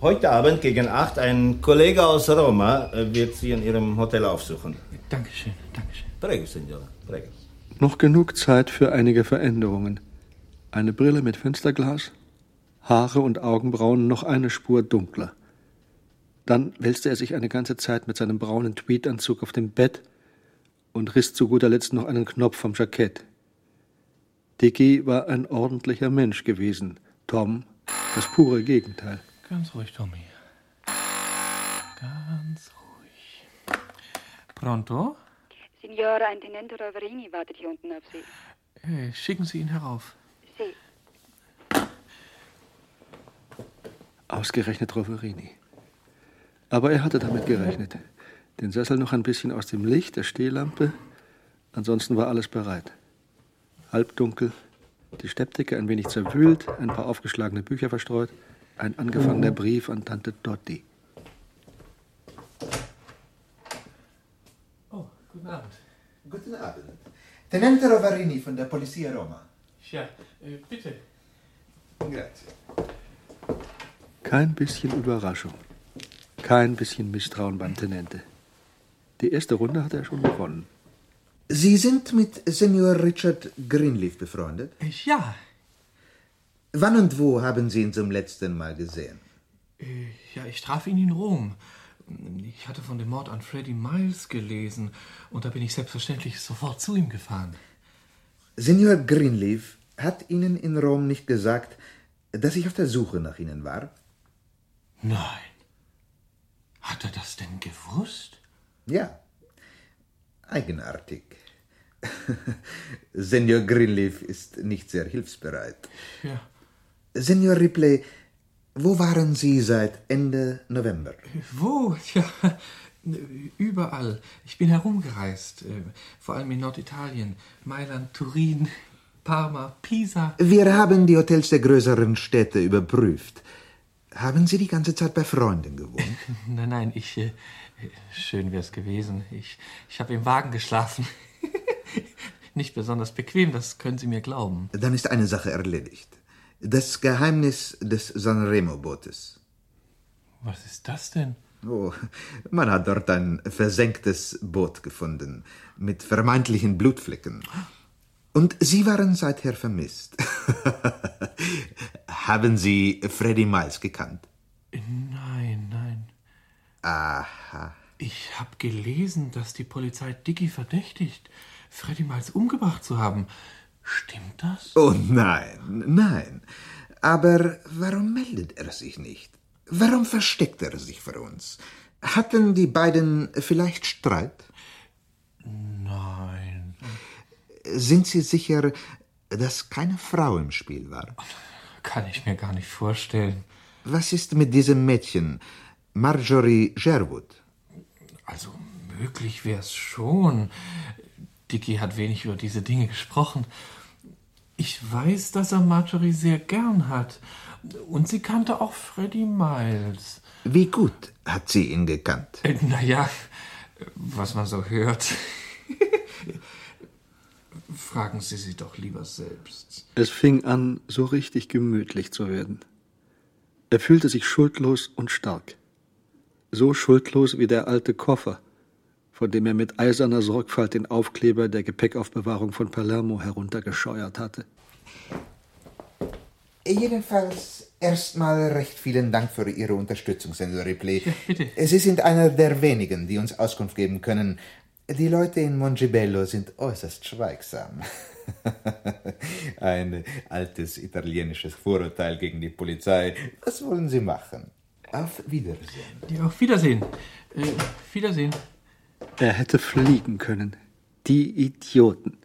[0.00, 4.74] Heute Abend gegen 8 ein Kollege aus Roma äh, wird Sie in Ihrem Hotel aufsuchen.
[5.08, 6.06] Dankeschön, Dankeschön.
[6.18, 7.28] Prego, Signore, prego.
[7.78, 10.00] Noch genug Zeit für einige Veränderungen.
[10.70, 12.12] Eine Brille mit Fensterglas,
[12.80, 15.32] Haare und Augenbrauen noch eine Spur dunkler.
[16.46, 20.02] Dann wälzte er sich eine ganze Zeit mit seinem braunen Tweedanzug auf dem Bett
[20.92, 23.24] und riss zu guter Letzt noch einen Knopf vom Jackett.
[24.60, 27.64] Dicky war ein ordentlicher Mensch gewesen, Tom
[28.14, 29.20] das pure Gegenteil.
[29.48, 30.24] Ganz ruhig, Tommy.
[32.00, 33.76] Ganz ruhig.
[34.54, 35.16] Pronto?
[35.80, 38.88] Signora, ein Tenente Roverini wartet hier unten auf Sie.
[38.88, 40.14] Äh, schicken Sie ihn herauf.
[40.58, 40.74] Sie.
[44.28, 45.52] Ausgerechnet Roverini.
[46.70, 47.96] Aber er hatte damit gerechnet.
[48.62, 50.92] Den Sessel noch ein bisschen aus dem Licht der Stehlampe.
[51.72, 52.92] Ansonsten war alles bereit.
[53.90, 54.52] Halbdunkel,
[55.20, 58.30] die Steppdecke ein wenig zerwühlt, ein paar aufgeschlagene Bücher verstreut,
[58.78, 60.84] ein angefangener Brief an Tante Dotti.
[64.92, 65.72] Oh, guten Abend.
[66.30, 66.84] Guten Abend.
[67.50, 69.42] Tenente Rovarini von der Polizia Roma.
[69.90, 70.94] Ja, äh, bitte.
[71.98, 72.46] Grazie.
[74.22, 75.54] Kein bisschen Überraschung.
[76.42, 78.22] Kein bisschen Misstrauen beim Tenente.
[79.22, 80.66] Die erste Runde hat er schon gewonnen.
[81.48, 84.72] Sie sind mit Senior Richard Greenleaf befreundet?
[85.04, 85.34] Ja.
[86.72, 89.20] Wann und wo haben Sie ihn zum letzten Mal gesehen?
[89.78, 91.54] Äh, Ja, ich traf ihn in Rom.
[92.38, 94.90] Ich hatte von dem Mord an Freddie Miles gelesen
[95.30, 97.54] und da bin ich selbstverständlich sofort zu ihm gefahren.
[98.56, 101.76] Senior Greenleaf hat Ihnen in Rom nicht gesagt,
[102.32, 103.94] dass ich auf der Suche nach Ihnen war?
[105.02, 105.44] Nein.
[106.80, 108.38] Hat er das denn gewusst?
[108.86, 109.18] Ja.
[110.48, 111.22] Eigenartig.
[113.14, 115.88] Senior Greenleaf ist nicht sehr hilfsbereit.
[116.22, 116.40] Ja.
[117.14, 118.04] Senior Ripley,
[118.74, 121.14] wo waren Sie seit Ende November?
[121.52, 121.96] Wo?
[122.14, 122.24] Ja,
[123.58, 124.20] überall.
[124.44, 125.82] Ich bin herumgereist, äh,
[126.18, 128.68] vor allem in Norditalien, Mailand, Turin,
[129.24, 130.34] Parma, Pisa.
[130.38, 133.42] Wir haben die Hotels der größeren Städte überprüft.
[134.14, 136.02] Haben Sie die ganze Zeit bei Freunden gewohnt?
[136.46, 137.16] Nein, nein, ich.
[137.18, 137.32] Äh,
[138.12, 139.24] schön wär's gewesen.
[139.30, 141.06] Ich, ich habe im Wagen geschlafen.
[142.54, 144.68] Nicht besonders bequem, das können Sie mir glauben.
[144.72, 146.08] Dann ist eine Sache erledigt.
[146.60, 149.40] Das Geheimnis des Sanremo-Bootes.
[150.42, 151.34] Was ist das denn?
[151.66, 151.92] Oh,
[152.50, 155.44] man hat dort ein versenktes Boot gefunden,
[155.76, 157.42] mit vermeintlichen Blutflecken.
[158.32, 160.16] Und Sie waren seither vermisst.
[162.08, 164.28] Haben Sie Freddie Miles gekannt?
[164.72, 166.08] Nein, nein.
[166.82, 167.74] Aha.
[167.98, 171.30] Ich habe gelesen, dass die Polizei Dicky verdächtigt,
[171.70, 173.26] Freddy Miles umgebracht zu haben.
[173.82, 174.74] Stimmt das?
[174.76, 176.42] Oh nein, nein.
[177.00, 179.30] Aber warum meldet er sich nicht?
[179.66, 181.58] Warum versteckt er sich vor uns?
[182.00, 184.44] Hatten die beiden vielleicht Streit?
[185.44, 186.41] Nein.
[187.64, 188.72] Sind Sie sicher,
[189.28, 191.08] dass keine Frau im Spiel war?
[191.82, 193.44] Kann ich mir gar nicht vorstellen.
[193.84, 195.40] Was ist mit diesem Mädchen,
[195.94, 197.42] Marjorie Sherwood?
[198.24, 198.50] Also
[198.98, 200.50] möglich wär's schon.
[201.50, 203.44] Dicky hat wenig über diese Dinge gesprochen.
[204.56, 207.18] Ich weiß, dass er Marjorie sehr gern hat.
[207.88, 210.20] Und sie kannte auch Freddie Miles.
[210.44, 212.40] Wie gut hat sie ihn gekannt?
[212.42, 213.08] Äh, naja,
[213.94, 215.06] was man so hört.
[217.74, 219.86] Fragen Sie sie doch lieber selbst.
[219.94, 222.60] Es fing an, so richtig gemütlich zu werden.
[223.70, 225.56] Er fühlte sich schuldlos und stark.
[226.50, 228.40] So schuldlos wie der alte Koffer,
[229.12, 234.44] von dem er mit eiserner Sorgfalt den Aufkleber der Gepäckaufbewahrung von Palermo heruntergescheuert hatte.
[236.66, 241.02] Jedenfalls erstmal recht vielen Dank für Ihre Unterstützung, Senior Ripley.
[241.04, 241.48] Ja, bitte.
[241.66, 244.38] Sie sind einer der wenigen, die uns Auskunft geben können.
[244.90, 247.80] Die Leute in Mongibello sind äußerst schweigsam.
[249.60, 253.14] Ein altes italienisches Vorurteil gegen die Polizei.
[253.44, 254.50] Was wollen Sie machen?
[254.90, 256.02] Auf Wiedersehen.
[256.08, 256.82] Ja, auf Wiedersehen.
[257.34, 257.46] Äh,
[257.92, 258.32] Wiedersehen.
[259.18, 260.56] Er hätte fliegen können.
[261.06, 262.18] Die Idioten.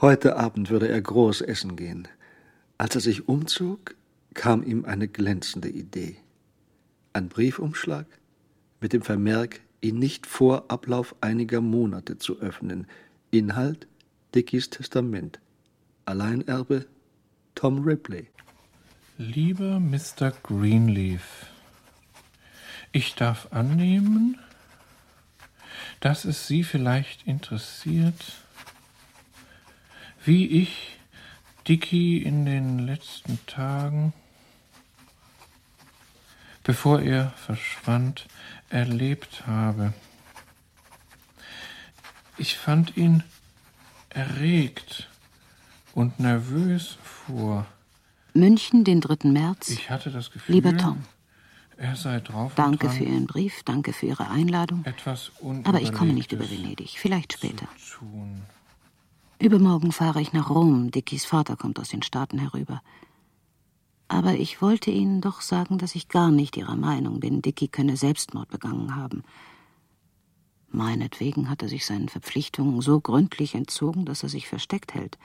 [0.00, 2.06] Heute Abend würde er groß essen gehen.
[2.76, 3.94] Als er sich umzog,
[4.34, 6.16] kam ihm eine glänzende Idee.
[7.12, 8.06] Ein Briefumschlag
[8.80, 12.86] mit dem Vermerk, ihn nicht vor Ablauf einiger Monate zu öffnen.
[13.30, 13.86] Inhalt
[14.34, 15.40] Dickies Testament.
[16.06, 16.86] Alleinerbe
[17.54, 18.28] Tom Ripley.
[19.18, 20.32] Lieber Mr.
[20.42, 21.46] Greenleaf,
[22.92, 24.38] Ich darf annehmen,
[26.00, 28.42] dass es Sie vielleicht interessiert,
[30.24, 30.96] wie ich
[31.68, 34.12] Dicky in den letzten Tagen,
[36.64, 38.26] bevor er verschwand,
[38.72, 39.92] erlebt habe.
[42.38, 43.22] Ich fand ihn
[44.08, 45.08] erregt
[45.94, 47.66] und nervös vor.
[48.34, 49.28] München, den 3.
[49.28, 49.68] März.
[49.68, 51.04] Ich hatte das Gefühl, Lieber Tom,
[51.76, 52.52] er sei drauf.
[52.52, 54.84] und danke dran, für Ihren Brief, danke für Ihre Einladung.
[54.84, 55.32] etwas
[55.64, 57.68] Aber ich komme nicht über Venedig, vielleicht später.
[59.38, 60.90] Übermorgen fahre ich nach Rom.
[60.90, 62.80] Dickys Vater kommt aus den Staaten herüber.
[64.12, 67.96] Aber ich wollte Ihnen doch sagen, dass ich gar nicht Ihrer Meinung bin, Dicky könne
[67.96, 69.22] Selbstmord begangen haben.
[70.68, 75.16] Meinetwegen hat er sich seinen Verpflichtungen so gründlich entzogen, dass er sich versteckt hält.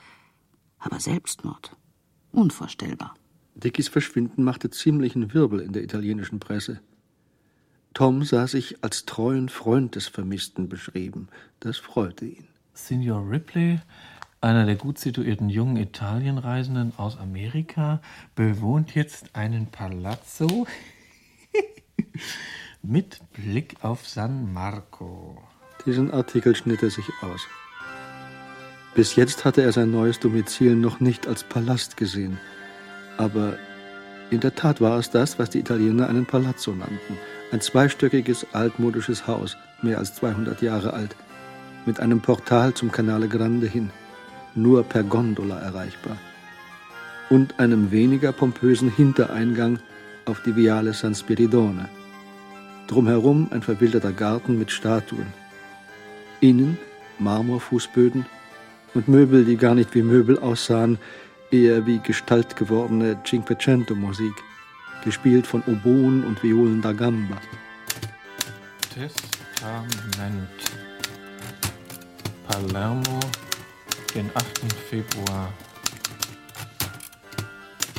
[0.80, 1.76] Aber Selbstmord?
[2.32, 3.14] Unvorstellbar.
[3.56, 6.80] Dickys Verschwinden machte ziemlichen Wirbel in der italienischen Presse.
[7.94, 11.28] Tom sah sich als treuen Freund des Vermissten beschrieben.
[11.60, 12.48] Das freute ihn.
[12.74, 13.82] Signor Ripley,
[14.42, 18.02] einer der gut situierten jungen Italienreisenden aus Amerika,
[18.36, 20.68] bewohnt jetzt einen Palazzo
[22.82, 25.42] mit Blick auf San Marco.
[25.86, 27.42] Diesen Artikel schnitt er sich aus.
[28.94, 32.40] Bis jetzt hatte er sein neues Domizil noch nicht als Palast gesehen.
[33.18, 33.58] Aber
[34.30, 37.18] in der Tat war es das, was die Italiener einen Palazzo nannten.
[37.52, 41.16] Ein zweistöckiges, altmodisches Haus, mehr als 200 Jahre alt,
[41.86, 43.92] mit einem Portal zum Canale Grande hin,
[44.58, 46.18] nur per Gondola erreichbar.
[47.30, 49.80] Und einem weniger pompösen Hintereingang
[50.26, 51.90] auf die Viale San Spiridone.
[52.88, 55.28] Drumherum ein verwilderter Garten mit Statuen.
[56.40, 56.78] Innen
[57.20, 58.26] Marmorfußböden
[58.94, 60.98] und Möbel, die gar nicht wie Möbel aussahen,
[61.52, 64.34] eher wie Gestalt gewordene Cinquecento-Musik,
[65.04, 67.38] gespielt von Oboen und Violen da Gamba.
[68.94, 70.50] Testament.
[72.48, 73.20] Palermo,
[74.18, 74.74] den 8.
[74.90, 75.54] Februar.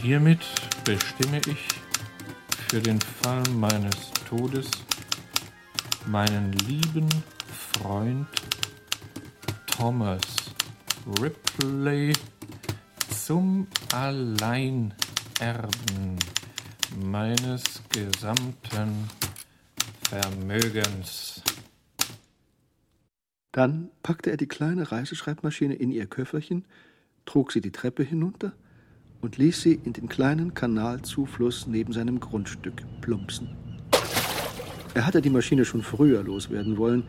[0.02, 0.40] Hiermit
[0.85, 1.68] bestimme ich
[2.66, 4.68] für den Fall meines Todes
[6.07, 7.09] meinen lieben
[7.72, 8.26] Freund
[9.66, 10.20] Thomas
[11.20, 12.12] Ripley
[13.24, 14.96] zum Alleinerben
[16.96, 19.09] meines gesamten
[20.09, 21.42] Vermögens.
[23.59, 26.64] Dann packte er die kleine Reiseschreibmaschine in ihr Köfferchen,
[27.27, 28.53] trug sie die Treppe hinunter
[29.21, 33.57] und ließ sie in den kleinen Kanalzufluss neben seinem Grundstück plumpsen.
[34.94, 37.03] Er hatte die Maschine schon früher loswerden wollen,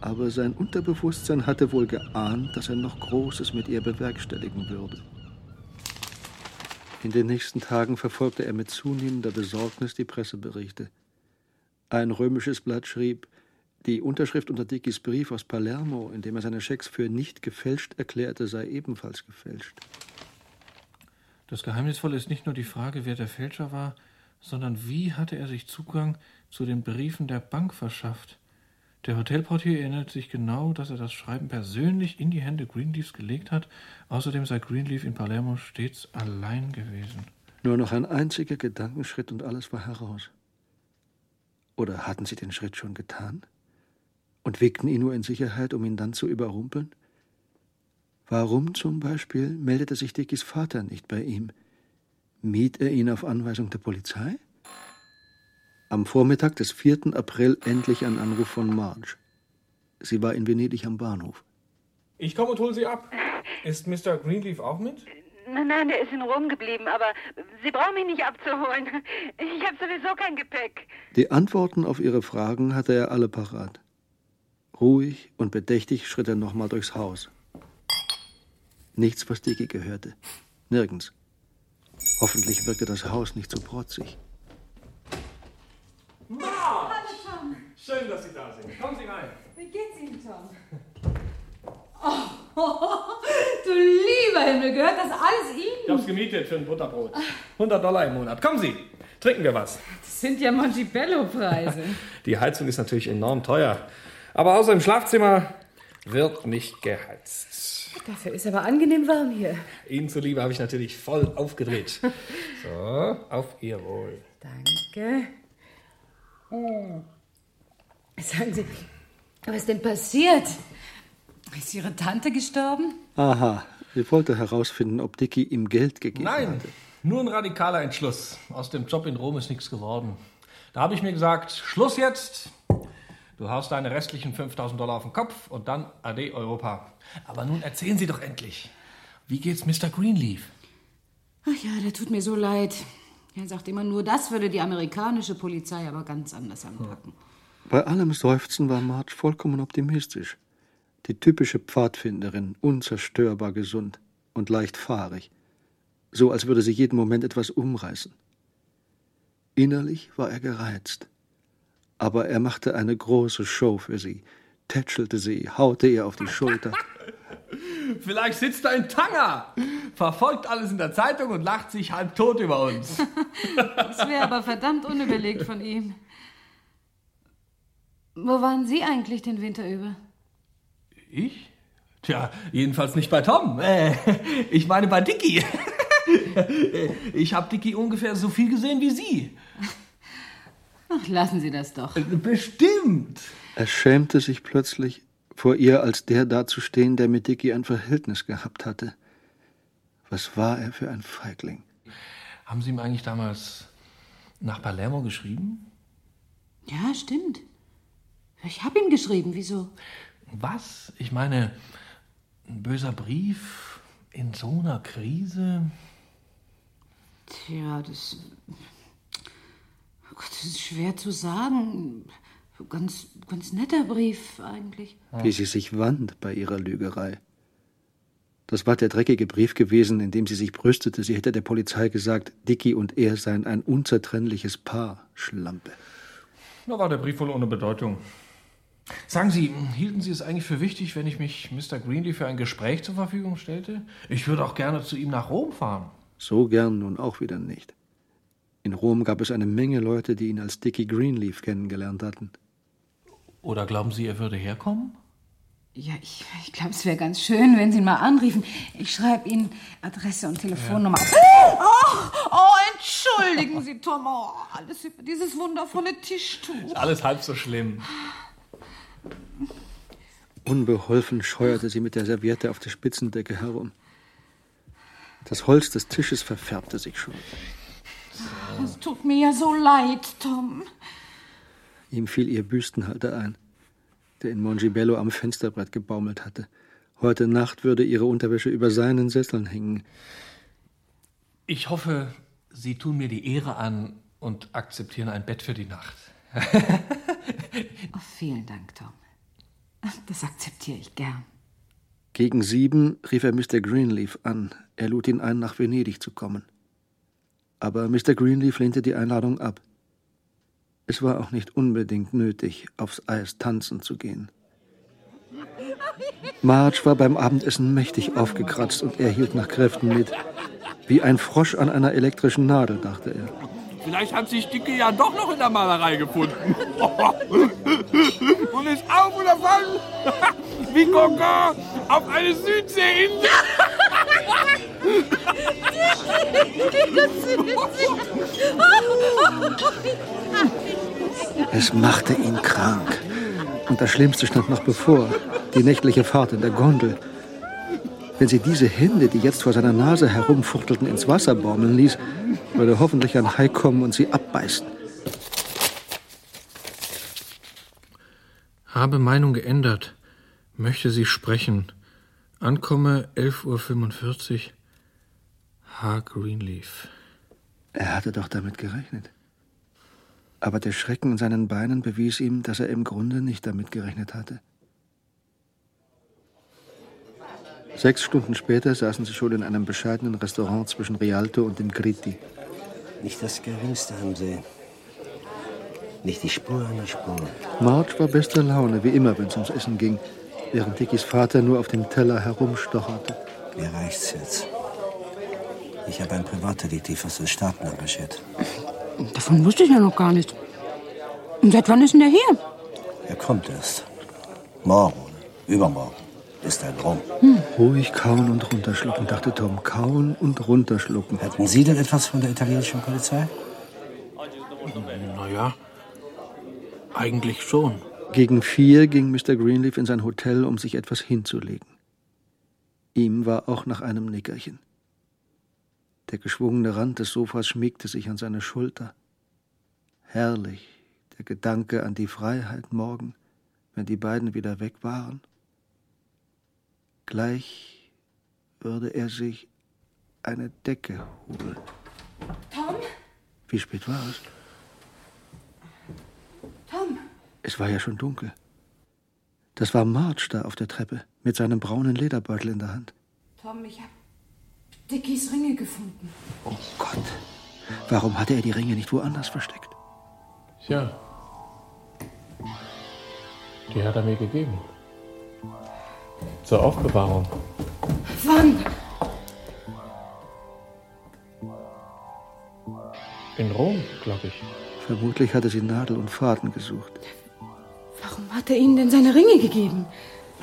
[0.00, 5.00] aber sein Unterbewusstsein hatte wohl geahnt, dass er noch Großes mit ihr bewerkstelligen würde.
[7.04, 10.90] In den nächsten Tagen verfolgte er mit zunehmender Besorgnis die Presseberichte.
[11.90, 13.28] Ein römisches Blatt schrieb,
[13.86, 17.94] die Unterschrift unter Dickys Brief aus Palermo, in dem er seine Schecks für nicht gefälscht
[17.98, 19.78] erklärte, sei ebenfalls gefälscht.
[21.48, 23.94] Das Geheimnisvolle ist nicht nur die Frage, wer der Fälscher war,
[24.40, 26.16] sondern wie hatte er sich Zugang
[26.50, 28.38] zu den Briefen der Bank verschafft.
[29.06, 33.50] Der Hotelportier erinnert sich genau, dass er das Schreiben persönlich in die Hände Greenleafs gelegt
[33.50, 33.68] hat.
[34.08, 37.26] Außerdem sei Greenleaf in Palermo stets allein gewesen.
[37.64, 40.30] Nur noch ein einziger Gedankenschritt und alles war heraus.
[41.74, 43.42] Oder hatten sie den Schritt schon getan?
[44.42, 46.90] Und wiegten ihn nur in Sicherheit, um ihn dann zu überrumpeln?
[48.28, 51.50] Warum zum Beispiel meldete sich Dickys Vater nicht bei ihm?
[52.40, 54.38] Mied er ihn auf Anweisung der Polizei?
[55.90, 57.14] Am Vormittag des 4.
[57.14, 59.16] April endlich ein Anruf von Marge.
[60.00, 61.44] Sie war in Venedig am Bahnhof.
[62.18, 63.12] Ich komme und hole Sie ab.
[63.64, 64.16] Ist Mr.
[64.16, 65.04] Greenleaf auch mit?
[65.46, 67.12] Nein, nein, der ist in Rom geblieben, aber
[67.62, 68.88] Sie brauchen mich nicht abzuholen.
[69.38, 70.88] Ich habe sowieso kein Gepäck.
[71.16, 73.80] Die Antworten auf ihre Fragen hatte er alle parat.
[74.82, 77.30] Ruhig und bedächtig schritt er nochmal durchs Haus.
[78.96, 80.14] Nichts, was Dicky gehörte.
[80.70, 81.12] Nirgends.
[82.20, 84.18] Hoffentlich wirkte das Haus nicht so protzig.
[86.26, 86.90] Ma!
[87.76, 88.80] Schön, dass Sie da sind.
[88.80, 89.28] Kommen Sie rein.
[89.56, 90.50] Wie geht's Ihnen, Tom?
[92.04, 92.56] Oh,
[93.64, 95.96] du lieber Himmel, gehört das alles Ich Ihnen?
[95.96, 97.12] hab's gemietet für ein Butterbrot.
[97.54, 98.42] 100 Dollar im Monat.
[98.42, 98.74] Kommen Sie,
[99.20, 99.78] trinken wir was.
[100.00, 101.84] Das sind ja Montebello-Preise.
[102.26, 103.86] Die Heizung ist natürlich enorm teuer.
[104.34, 105.52] Aber außer im Schlafzimmer
[106.04, 107.90] wird nicht geheizt.
[108.06, 109.56] Dafür ist aber angenehm warm hier.
[109.88, 112.00] Ihnen zuliebe habe ich natürlich voll aufgedreht.
[112.62, 114.20] So, auf Ihr Wohl.
[114.40, 115.26] Danke.
[116.50, 117.00] Oh.
[118.18, 118.64] Sagen Sie,
[119.44, 120.46] was ist denn passiert?
[121.56, 122.94] Ist Ihre Tante gestorben?
[123.16, 123.64] Aha,
[123.94, 126.68] sie wollte herausfinden, ob Dicky ihm Geld gegeben Nein, hatte.
[127.02, 128.38] nur ein radikaler Entschluss.
[128.50, 130.16] Aus dem Job in Rom ist nichts geworden.
[130.72, 132.48] Da habe ich mir gesagt, Schluss jetzt.
[133.38, 136.92] Du haust deine restlichen 5000 Dollar auf den Kopf und dann Ade Europa.
[137.24, 138.70] Aber nun erzählen Sie doch endlich.
[139.26, 139.88] Wie geht's Mr.
[139.88, 140.48] Greenleaf?
[141.44, 142.74] Ach ja, der tut mir so leid.
[143.34, 147.14] Er sagt immer nur, das würde die amerikanische Polizei aber ganz anders anpacken.
[147.64, 150.36] Bei allem Seufzen war Marge vollkommen optimistisch.
[151.06, 153.98] Die typische Pfadfinderin, unzerstörbar gesund
[154.34, 155.30] und leicht fahrig.
[156.12, 158.12] So als würde sie jeden Moment etwas umreißen.
[159.54, 161.08] Innerlich war er gereizt.
[162.02, 164.24] Aber er machte eine große Show für sie,
[164.66, 166.72] tätschelte sie, haute ihr auf die Schulter.
[168.00, 169.54] Vielleicht sitzt er in Tanger,
[169.94, 172.98] verfolgt alles in der Zeitung und lacht sich halb tot über uns.
[173.76, 175.94] Das wäre aber verdammt unüberlegt von ihm.
[178.16, 179.94] Wo waren Sie eigentlich den Winter über?
[181.08, 181.50] Ich?
[182.02, 183.60] Tja, jedenfalls nicht bei Tom.
[183.60, 183.94] Äh,
[184.50, 185.44] ich meine bei Dicky.
[187.14, 189.36] Ich habe Dicky ungefähr so viel gesehen wie Sie.
[190.94, 191.94] Ach, lassen Sie das doch.
[191.94, 193.20] Bestimmt.
[193.54, 195.02] Er schämte sich plötzlich,
[195.34, 198.94] vor ihr als der dazustehen, der mit Dicky ein Verhältnis gehabt hatte.
[200.10, 201.62] Was war er für ein Feigling?
[202.44, 203.66] Haben Sie ihm eigentlich damals
[204.40, 205.70] nach Palermo geschrieben?
[206.66, 207.40] Ja, stimmt.
[208.44, 209.34] Ich habe ihm geschrieben.
[209.34, 209.70] Wieso?
[210.32, 210.92] Was?
[210.98, 211.52] Ich meine,
[212.48, 213.80] ein böser Brief
[214.10, 215.70] in so einer Krise?
[217.26, 218.16] Tja, das.
[220.22, 222.04] Gott, das ist schwer zu sagen.
[222.68, 224.96] Ganz, ganz netter Brief eigentlich.
[225.20, 227.18] Wie sie sich wand bei ihrer Lügerei.
[228.46, 231.88] Das war der dreckige Brief gewesen, in dem sie sich brüstete, sie hätte der Polizei
[231.88, 235.72] gesagt, Dicky und er seien ein unzertrennliches Paar, Schlampe.
[236.66, 237.98] Da war der Brief wohl ohne Bedeutung.
[239.08, 241.80] Sagen Sie, hielten Sie es eigentlich für wichtig, wenn ich mich Mr.
[241.80, 243.82] Greenleaf für ein Gespräch zur Verfügung stellte?
[244.08, 245.90] Ich würde auch gerne zu ihm nach Rom fahren.
[246.18, 247.74] So gern nun auch wieder nicht.
[248.62, 252.30] In Rom gab es eine Menge Leute, die ihn als Dicky Greenleaf kennengelernt hatten.
[253.42, 254.96] Oder glauben Sie, er würde herkommen?
[255.74, 258.44] Ja, ich, ich glaube, es wäre ganz schön, wenn Sie ihn mal anriefen.
[258.78, 259.50] Ich schreibe Ihnen
[259.80, 261.14] Adresse und Telefonnummer auf.
[261.14, 264.06] Oh, oh, entschuldigen Sie, Tom.
[264.06, 266.66] Oh, alles über dieses wundervolle Tischtuch.
[266.66, 267.80] Ist alles halb so schlimm.
[270.44, 273.72] Unbeholfen scheuerte sie mit der Serviette auf der Spitzendecke herum.
[275.24, 277.14] Das Holz des Tisches verfärbte sich schon.
[278.62, 280.62] Es tut mir ja so leid, Tom.
[281.90, 283.36] Ihm fiel ihr Büstenhalter ein,
[284.22, 286.48] der in Mongibello am Fensterbrett gebaumelt hatte.
[287.00, 289.82] Heute Nacht würde ihre Unterwäsche über seinen Sesseln hängen.
[291.46, 292.14] Ich hoffe,
[292.50, 295.96] Sie tun mir die Ehre an und akzeptieren ein Bett für die Nacht.
[297.94, 298.88] Oh, vielen Dank, Tom.
[300.06, 301.24] Das akzeptiere ich gern.
[302.14, 303.60] Gegen sieben rief er Mr.
[303.60, 304.54] Greenleaf an.
[304.76, 306.44] Er lud ihn ein, nach Venedig zu kommen.
[307.62, 308.16] Aber Mr.
[308.16, 309.60] Greenleaf lehnte die Einladung ab.
[310.88, 314.32] Es war auch nicht unbedingt nötig, aufs Eis tanzen zu gehen.
[316.42, 320.10] Marge war beim Abendessen mächtig aufgekratzt und er hielt nach Kräften mit.
[320.88, 323.28] Wie ein Frosch an einer elektrischen Nadel, dachte er.
[323.84, 326.34] Vielleicht hat sich Dicke ja doch noch in der Malerei gefunden.
[328.52, 329.62] Und ist auf und davon
[330.74, 331.54] wie Coco
[331.88, 333.28] auf eine Südseeinsel.
[341.52, 343.00] Es machte ihn krank.
[343.68, 345.08] Und das Schlimmste stand noch bevor.
[345.54, 346.98] Die nächtliche Fahrt in der Gondel.
[348.18, 351.98] Wenn sie diese Hände, die jetzt vor seiner Nase herumfuchtelten, ins Wasser baumeln ließ,
[352.54, 354.66] würde hoffentlich ein Hai kommen und sie abbeißen.
[358.66, 359.94] Habe Meinung geändert.
[360.56, 361.72] Möchte Sie sprechen.
[362.40, 364.52] Ankomme 11.45 Uhr.
[365.82, 365.98] H.
[366.04, 366.86] Greenleaf.
[367.72, 369.10] Er hatte doch damit gerechnet.
[370.38, 374.14] Aber der Schrecken in seinen Beinen bewies ihm, dass er im Grunde nicht damit gerechnet
[374.14, 374.38] hatte.
[377.74, 382.16] Sechs Stunden später saßen sie schon in einem bescheidenen Restaurant zwischen Rialto und dem Gritti.
[383.02, 384.38] Nicht das Geringste am See.
[386.04, 387.16] Nicht die Spur einer Spur.
[387.58, 389.98] Marge war bester Laune, wie immer, wenn es ums Essen ging,
[390.52, 393.16] während Dickys Vater nur auf dem Teller herumstocherte.
[393.56, 394.46] Mir reicht's jetzt.
[395.88, 398.22] Ich habe einen Privatdetektiv aus den Staaten engagiert.
[399.14, 400.34] Davon wusste ich ja noch gar nicht.
[401.40, 402.38] Und seit wann ist denn der hier?
[403.08, 403.84] Er kommt erst.
[404.64, 405.00] Morgen,
[405.48, 405.96] übermorgen
[406.44, 407.00] ist er in Rom.
[407.58, 409.62] Ruhig kauen und runterschlucken, dachte Tom.
[409.62, 411.18] Kauen und runterschlucken.
[411.18, 413.28] Hätten Sie denn etwas von der italienischen Polizei?
[415.16, 415.54] Naja,
[416.94, 417.74] eigentlich schon.
[418.12, 419.36] Gegen vier ging Mr.
[419.36, 421.66] Greenleaf in sein Hotel, um sich etwas hinzulegen.
[422.94, 424.58] Ihm war auch nach einem Nickerchen.
[426.10, 428.94] Der geschwungene Rand des Sofas schmiegte sich an seine Schulter.
[430.02, 430.68] Herrlich,
[431.16, 433.14] der Gedanke an die Freiheit morgen,
[433.74, 435.20] wenn die beiden wieder weg waren.
[437.06, 437.90] Gleich
[438.60, 439.48] würde er sich
[440.22, 441.56] eine Decke holen.
[442.54, 442.76] Tom?
[443.48, 444.20] Wie spät war es?
[446.70, 446.98] Tom?
[447.42, 448.32] Es war ja schon dunkel.
[449.54, 452.94] Das war Marge da auf der Treppe mit seinem braunen Lederbeutel in der Hand.
[453.40, 453.88] Tom, ich hab
[454.90, 456.12] Dickies Ringe gefunden.
[456.44, 457.04] Oh Gott,
[457.88, 459.70] warum hatte er die Ringe nicht woanders versteckt?
[460.66, 460.90] Tja.
[463.74, 464.58] Die hat er mir gegeben.
[466.44, 467.26] Zur Aufbewahrung.
[468.24, 468.64] Wann?
[473.38, 474.42] In Rom, glaube ich.
[474.86, 476.92] Vermutlich hatte sie Nadel und Faden gesucht.
[478.02, 479.86] Warum hat er Ihnen denn seine Ringe gegeben?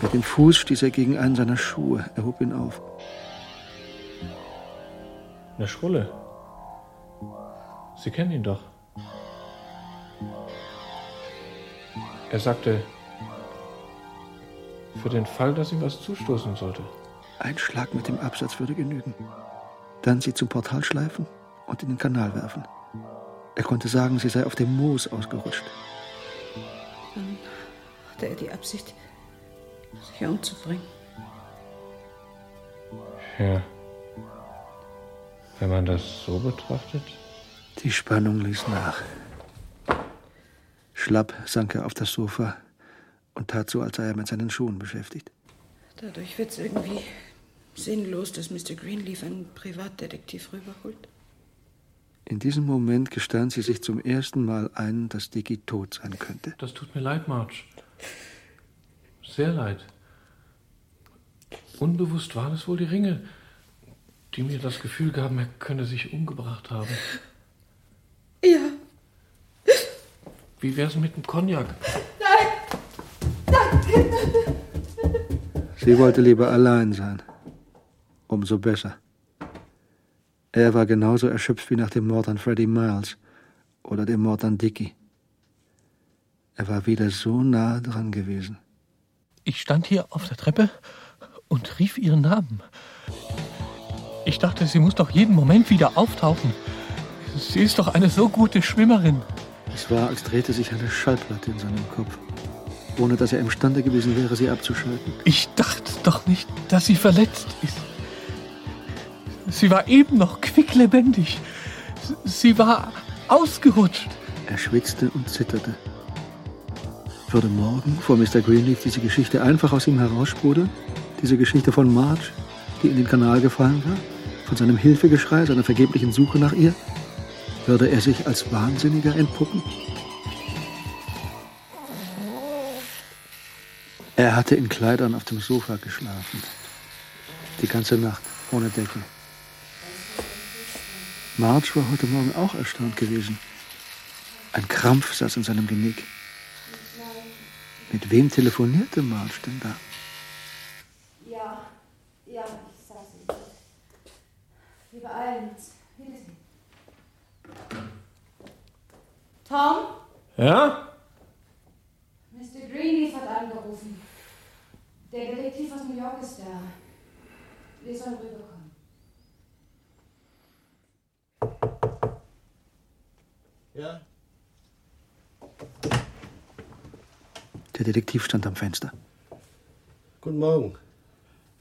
[0.02, 2.10] Mit dem Fuß stieß er gegen einen seiner Schuhe.
[2.16, 2.82] Er hob ihn auf.
[5.60, 6.10] Eine Schrulle.
[7.98, 8.62] Sie kennen ihn doch.
[12.32, 12.82] Er sagte,
[15.04, 16.82] für den Fall, dass ihm was zustoßen sollte.
[17.40, 19.14] Ein Schlag mit dem Absatz würde genügen.
[20.02, 21.28] Dann sie zum Portal schleifen
[21.68, 22.64] und in den Kanal werfen.
[23.56, 25.66] Er konnte sagen, sie sei auf dem Moos ausgerutscht.
[27.16, 27.38] Dann
[28.14, 28.94] hatte er die Absicht,
[29.92, 30.88] sich umzubringen.
[33.38, 33.62] Ja.
[35.60, 37.02] Wenn man das so betrachtet.
[37.84, 39.02] Die Spannung ließ nach.
[40.94, 42.58] Schlapp sank er auf das Sofa
[43.36, 45.32] und tat so, als sei er mit seinen Schuhen beschäftigt.
[45.98, 47.02] Dadurch wird es irgendwie
[47.76, 48.76] sinnlos, dass Mr.
[48.76, 51.08] Greenleaf einen Privatdetektiv rüberholt.
[52.26, 56.54] In diesem Moment gestand sie sich zum ersten Mal ein, dass Dicky tot sein könnte.
[56.58, 57.56] Das tut mir leid, Marge.
[59.24, 59.86] Sehr leid.
[61.80, 63.22] Unbewusst waren es wohl die Ringe,
[64.36, 66.90] die mir das Gefühl gaben, er könne sich umgebracht haben.
[68.44, 68.70] Ja.
[70.60, 71.68] Wie wär's mit dem Cognac?
[72.20, 72.48] Nein!
[73.46, 74.10] Danke!
[75.78, 77.22] Sie wollte lieber allein sein.
[78.28, 78.98] Umso besser.
[80.52, 83.18] Er war genauso erschöpft wie nach dem Mord an Freddie Miles
[83.84, 84.96] oder dem Mord an Dicky.
[86.56, 88.58] Er war wieder so nah dran gewesen.
[89.44, 90.70] Ich stand hier auf der Treppe
[91.48, 92.62] und rief ihren Namen.
[94.30, 96.54] Ich dachte, sie muss doch jeden Moment wieder auftauchen.
[97.36, 99.24] Sie ist doch eine so gute Schwimmerin.
[99.74, 102.20] Es war, als drehte sich eine Schallplatte in seinem Kopf,
[103.00, 105.14] ohne dass er imstande gewesen wäre, sie abzuschalten.
[105.24, 107.78] Ich dachte doch nicht, dass sie verletzt ist.
[109.48, 111.40] Sie war eben noch quicklebendig.
[112.24, 112.92] Sie war
[113.30, 114.10] ausgerutscht.
[114.46, 115.74] Er schwitzte und zitterte.
[117.32, 118.42] Würde morgen vor Mr.
[118.42, 120.70] Greenleaf diese Geschichte einfach aus ihm heraussprudeln?
[121.20, 122.28] Diese Geschichte von Marge,
[122.84, 123.98] die in den Kanal gefallen war?
[124.50, 126.74] Von seinem Hilfegeschrei, seiner vergeblichen Suche nach ihr?
[127.68, 129.62] Würde er sich als Wahnsinniger entpuppen?
[134.16, 136.42] Er hatte in Kleidern auf dem Sofa geschlafen.
[137.62, 139.00] Die ganze Nacht, ohne Decke.
[141.38, 143.38] Marge war heute Morgen auch erstaunt gewesen.
[144.54, 146.04] Ein Krampf saß in seinem Genick.
[147.92, 149.76] Mit wem telefonierte Marge denn da?
[151.30, 151.62] Ja,
[152.26, 152.44] ja.
[155.98, 156.38] Wiedersehen.
[159.48, 159.78] Tom?
[160.38, 160.88] Ja?
[162.32, 162.68] Mr.
[162.72, 164.02] Greenleaf hat angerufen.
[165.12, 166.62] Der Detektiv aus New York ist da.
[167.82, 168.72] Wir sollen rüberkommen.
[173.74, 174.02] Ja?
[177.78, 178.92] Der Detektiv stand am Fenster.
[180.22, 180.78] Guten Morgen.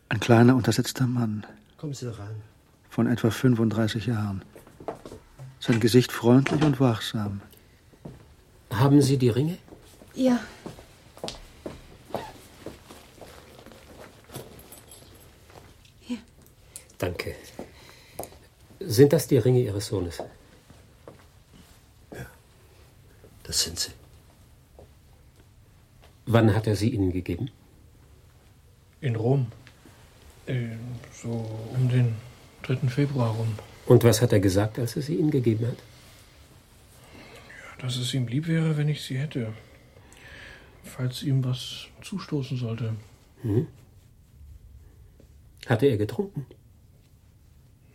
[0.08, 1.46] Ein kleiner, untersetzter Mann
[1.76, 2.42] Kommen Sie doch rein.
[2.88, 4.42] Von etwa 35 Jahren.
[5.60, 7.40] Sein Gesicht freundlich und wachsam.
[8.72, 9.58] Haben Sie die Ringe?
[10.14, 10.40] Ja.
[16.98, 17.36] Danke.
[18.80, 20.20] Sind das die Ringe Ihres Sohnes?
[23.44, 23.92] Das sind sie.
[26.26, 27.50] Wann hat er sie Ihnen gegeben?
[29.00, 29.46] In Rom.
[30.46, 30.76] Äh,
[31.12, 32.16] so um den
[32.68, 32.88] 3.
[32.88, 33.48] Februar rum.
[33.86, 35.78] Und was hat er gesagt, als er sie Ihnen gegeben hat?
[37.78, 39.54] Dass es ihm lieb wäre, wenn ich sie hätte.
[40.84, 42.94] Falls ihm was zustoßen sollte.
[43.42, 43.68] Hm?
[45.66, 46.44] Hatte er getrunken?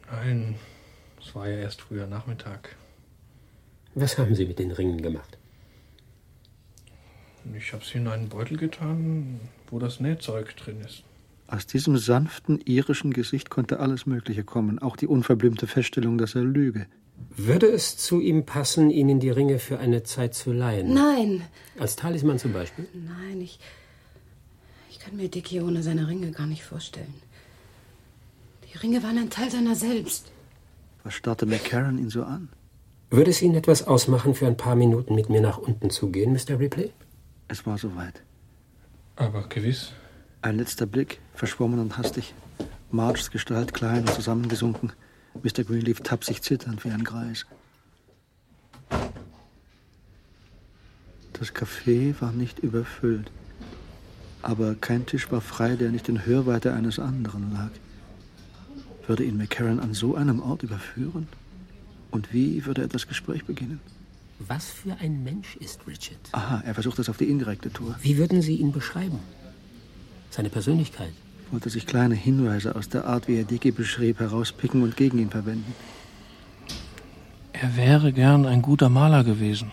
[0.10, 0.56] Nein,
[1.22, 2.76] es war ja erst früher Nachmittag.
[3.94, 5.38] Was haben Sie mit den Ringen gemacht?
[7.56, 11.04] Ich habe sie in einen Beutel getan, wo das Nähzeug drin ist.
[11.48, 16.44] Aus diesem sanften irischen Gesicht konnte alles Mögliche kommen, auch die unverblümte Feststellung, dass er
[16.44, 16.88] lüge.
[17.36, 20.94] Würde es zu ihm passen, Ihnen die Ringe für eine Zeit zu leihen?
[20.94, 21.44] Nein.
[21.80, 22.88] Als Talisman zum Beispiel?
[22.94, 23.60] Nein, ich.
[24.90, 27.14] Ich kann mir Dicky ohne seine Ringe gar nicht vorstellen.
[28.72, 30.32] Die Ringe waren ein Teil seiner selbst.
[31.04, 32.50] Was starrte McCarran ihn so an?
[33.10, 36.34] Würde es Ihnen etwas ausmachen, für ein paar Minuten mit mir nach unten zu gehen,
[36.34, 36.58] Mr.
[36.60, 36.92] Ripley?
[37.48, 38.24] Es war soweit.
[39.16, 39.92] Aber gewiss.
[40.44, 42.34] Ein letzter Blick, verschwommen und hastig.
[42.92, 44.92] Marges Gestalt klein und zusammengesunken.
[45.42, 45.64] Mr.
[45.64, 47.46] Greenleaf tapsig zitternd wie ein Greis.
[51.32, 53.32] Das Café war nicht überfüllt.
[54.42, 57.72] Aber kein Tisch war frei, der nicht in Hörweite eines anderen lag.
[59.08, 61.30] Würde ihn McCarran an so einem Ort überführen?
[62.12, 63.80] Und wie würde er das Gespräch beginnen?
[64.40, 66.20] Was für ein Mensch ist Richard?
[66.34, 67.96] Aha, er versucht es auf die indirekte Tour.
[68.02, 69.20] Wie würden Sie ihn beschreiben?
[70.34, 71.14] Seine Persönlichkeit?
[71.52, 75.30] Wollte sich kleine Hinweise aus der Art, wie er Dicky beschrieb, herauspicken und gegen ihn
[75.30, 75.76] verwenden.
[77.52, 79.72] Er wäre gern ein guter Maler gewesen.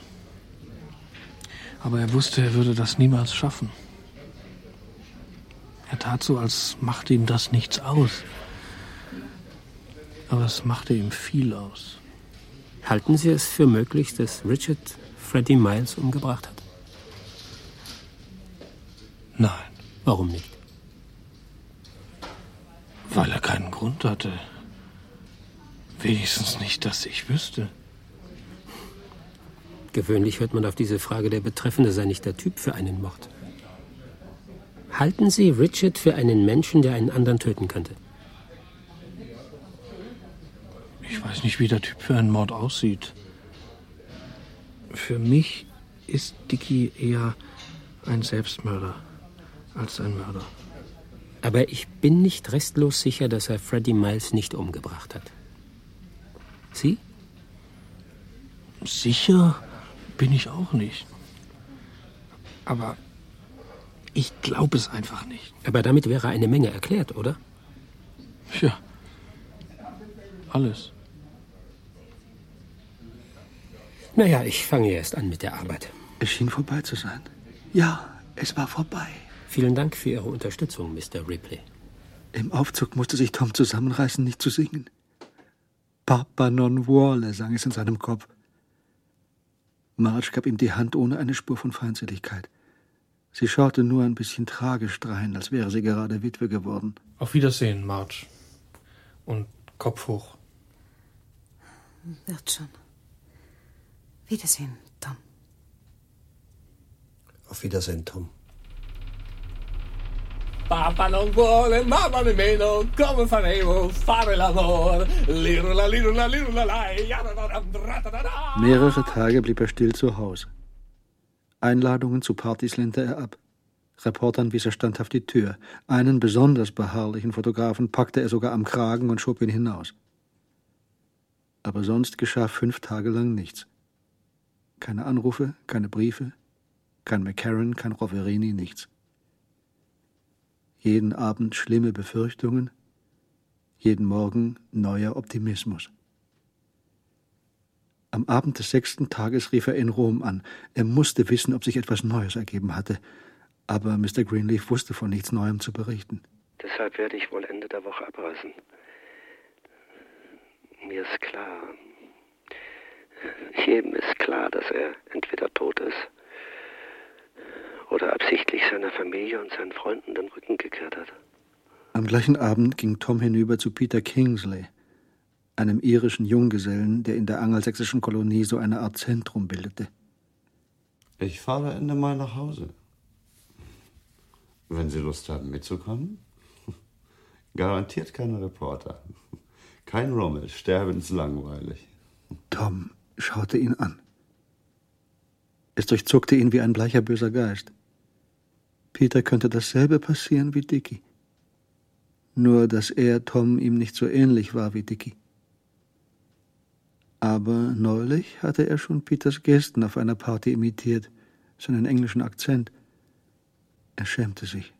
[1.83, 3.71] Aber er wusste, er würde das niemals schaffen.
[5.91, 8.23] Er tat so, als machte ihm das nichts aus.
[10.29, 11.97] Aber es machte ihm viel aus.
[12.85, 16.63] Halten Sie es für möglich, dass Richard Freddie Miles umgebracht hat?
[19.39, 19.71] Nein.
[20.05, 20.50] Warum nicht?
[23.13, 24.33] Weil er keinen Grund hatte.
[26.01, 27.69] Wenigstens nicht, dass ich wüsste.
[29.93, 33.29] Gewöhnlich hört man auf diese Frage, der Betreffende sei nicht der Typ für einen Mord.
[34.93, 37.95] Halten Sie Richard für einen Menschen, der einen anderen töten könnte?
[41.03, 43.13] Ich weiß nicht, wie der Typ für einen Mord aussieht.
[44.93, 45.67] Für mich
[46.07, 47.35] ist Dicky eher
[48.07, 48.95] ein Selbstmörder
[49.75, 50.45] als ein Mörder.
[51.43, 55.31] Aber ich bin nicht restlos sicher, dass er Freddie Miles nicht umgebracht hat.
[56.73, 56.99] Sie?
[58.85, 59.63] Sicher
[60.19, 61.07] bin ich auch nicht.
[62.65, 62.97] Aber
[64.13, 65.55] ich glaube es einfach nicht.
[65.67, 67.37] Aber damit wäre eine Menge erklärt, oder?
[68.61, 68.79] Ja.
[70.51, 70.93] Alles.
[74.17, 75.89] Naja, ich fange erst an mit der Arbeit.
[76.19, 77.21] Es schien vorbei zu sein.
[77.73, 79.09] Ja, es war vorbei.
[79.51, 81.27] Vielen Dank für Ihre Unterstützung, Mr.
[81.27, 81.59] Ripley.
[82.31, 84.89] Im Aufzug musste sich Tom zusammenreißen, nicht zu singen.
[86.07, 88.29] Papa non vuole, sang es in seinem Kopf.
[89.97, 92.49] Marge gab ihm die Hand ohne eine Spur von Feindseligkeit.
[93.33, 96.95] Sie schaute nur ein bisschen tragisch drein, als wäre sie gerade Witwe geworden.
[97.19, 98.27] Auf Wiedersehen, Marge.
[99.27, 99.49] Und
[99.79, 100.39] Kopf hoch.
[102.27, 102.69] Wird schon.
[104.29, 105.17] Wiedersehen, Tom.
[107.49, 108.31] Auf Wiedersehen, Tom.
[110.71, 115.05] Papa non vuole, mamma nemmeno, come faremo fare l'amore?
[115.27, 117.09] Lirula, lirula, lirula, lai,
[118.61, 120.47] Mehrere Tage blieb er still zu Hause.
[121.61, 123.37] Einladungen zu Partys lehnte er ab.
[124.05, 125.59] Reportern wies er standhaft die Tür.
[125.89, 129.95] Einen besonders beharrlichen Fotografen packte er sogar am Kragen und schob ihn hinaus.
[131.65, 133.67] Aber sonst geschah fünf Tage lang nichts.
[134.79, 136.33] Keine Anrufe, keine Briefe,
[137.05, 138.89] kein McCarran, kein Roverini, nichts.
[140.83, 142.71] Jeden Abend schlimme Befürchtungen,
[143.77, 145.91] jeden Morgen neuer Optimismus.
[148.11, 150.43] Am Abend des sechsten Tages rief er in Rom an.
[150.73, 152.99] Er musste wissen, ob sich etwas Neues ergeben hatte.
[153.67, 154.25] Aber Mr.
[154.25, 156.23] Greenleaf wusste von nichts Neuem zu berichten.
[156.63, 158.55] Deshalb werde ich wohl Ende der Woche abreisen.
[160.89, 161.63] Mir ist klar,
[163.67, 166.11] jedem ist klar, dass er entweder tot ist
[167.91, 171.13] oder absichtlich seiner Familie und seinen Freunden den Rücken gekehrt hat.
[171.93, 174.67] Am gleichen Abend ging Tom hinüber zu Peter Kingsley,
[175.57, 179.89] einem irischen Junggesellen, der in der angelsächsischen Kolonie so eine Art Zentrum bildete.
[181.19, 182.71] Ich fahre Ende Mai nach Hause.
[184.69, 186.19] Wenn Sie Lust haben, mitzukommen?
[187.57, 189.03] Garantiert keine Reporter.
[189.85, 191.89] Kein Rommel, sterbenslangweilig.
[192.49, 194.01] Tom schaute ihn an.
[195.75, 197.73] Es durchzuckte ihn wie ein bleicher böser Geist.
[198.93, 201.03] Peter könnte dasselbe passieren wie Dicky.
[202.35, 205.15] Nur, dass er Tom ihm nicht so ähnlich war wie Dicky.
[207.21, 211.11] Aber neulich hatte er schon Peters Gesten auf einer Party imitiert,
[211.59, 212.73] seinen englischen Akzent.
[213.97, 214.73] Er schämte sich.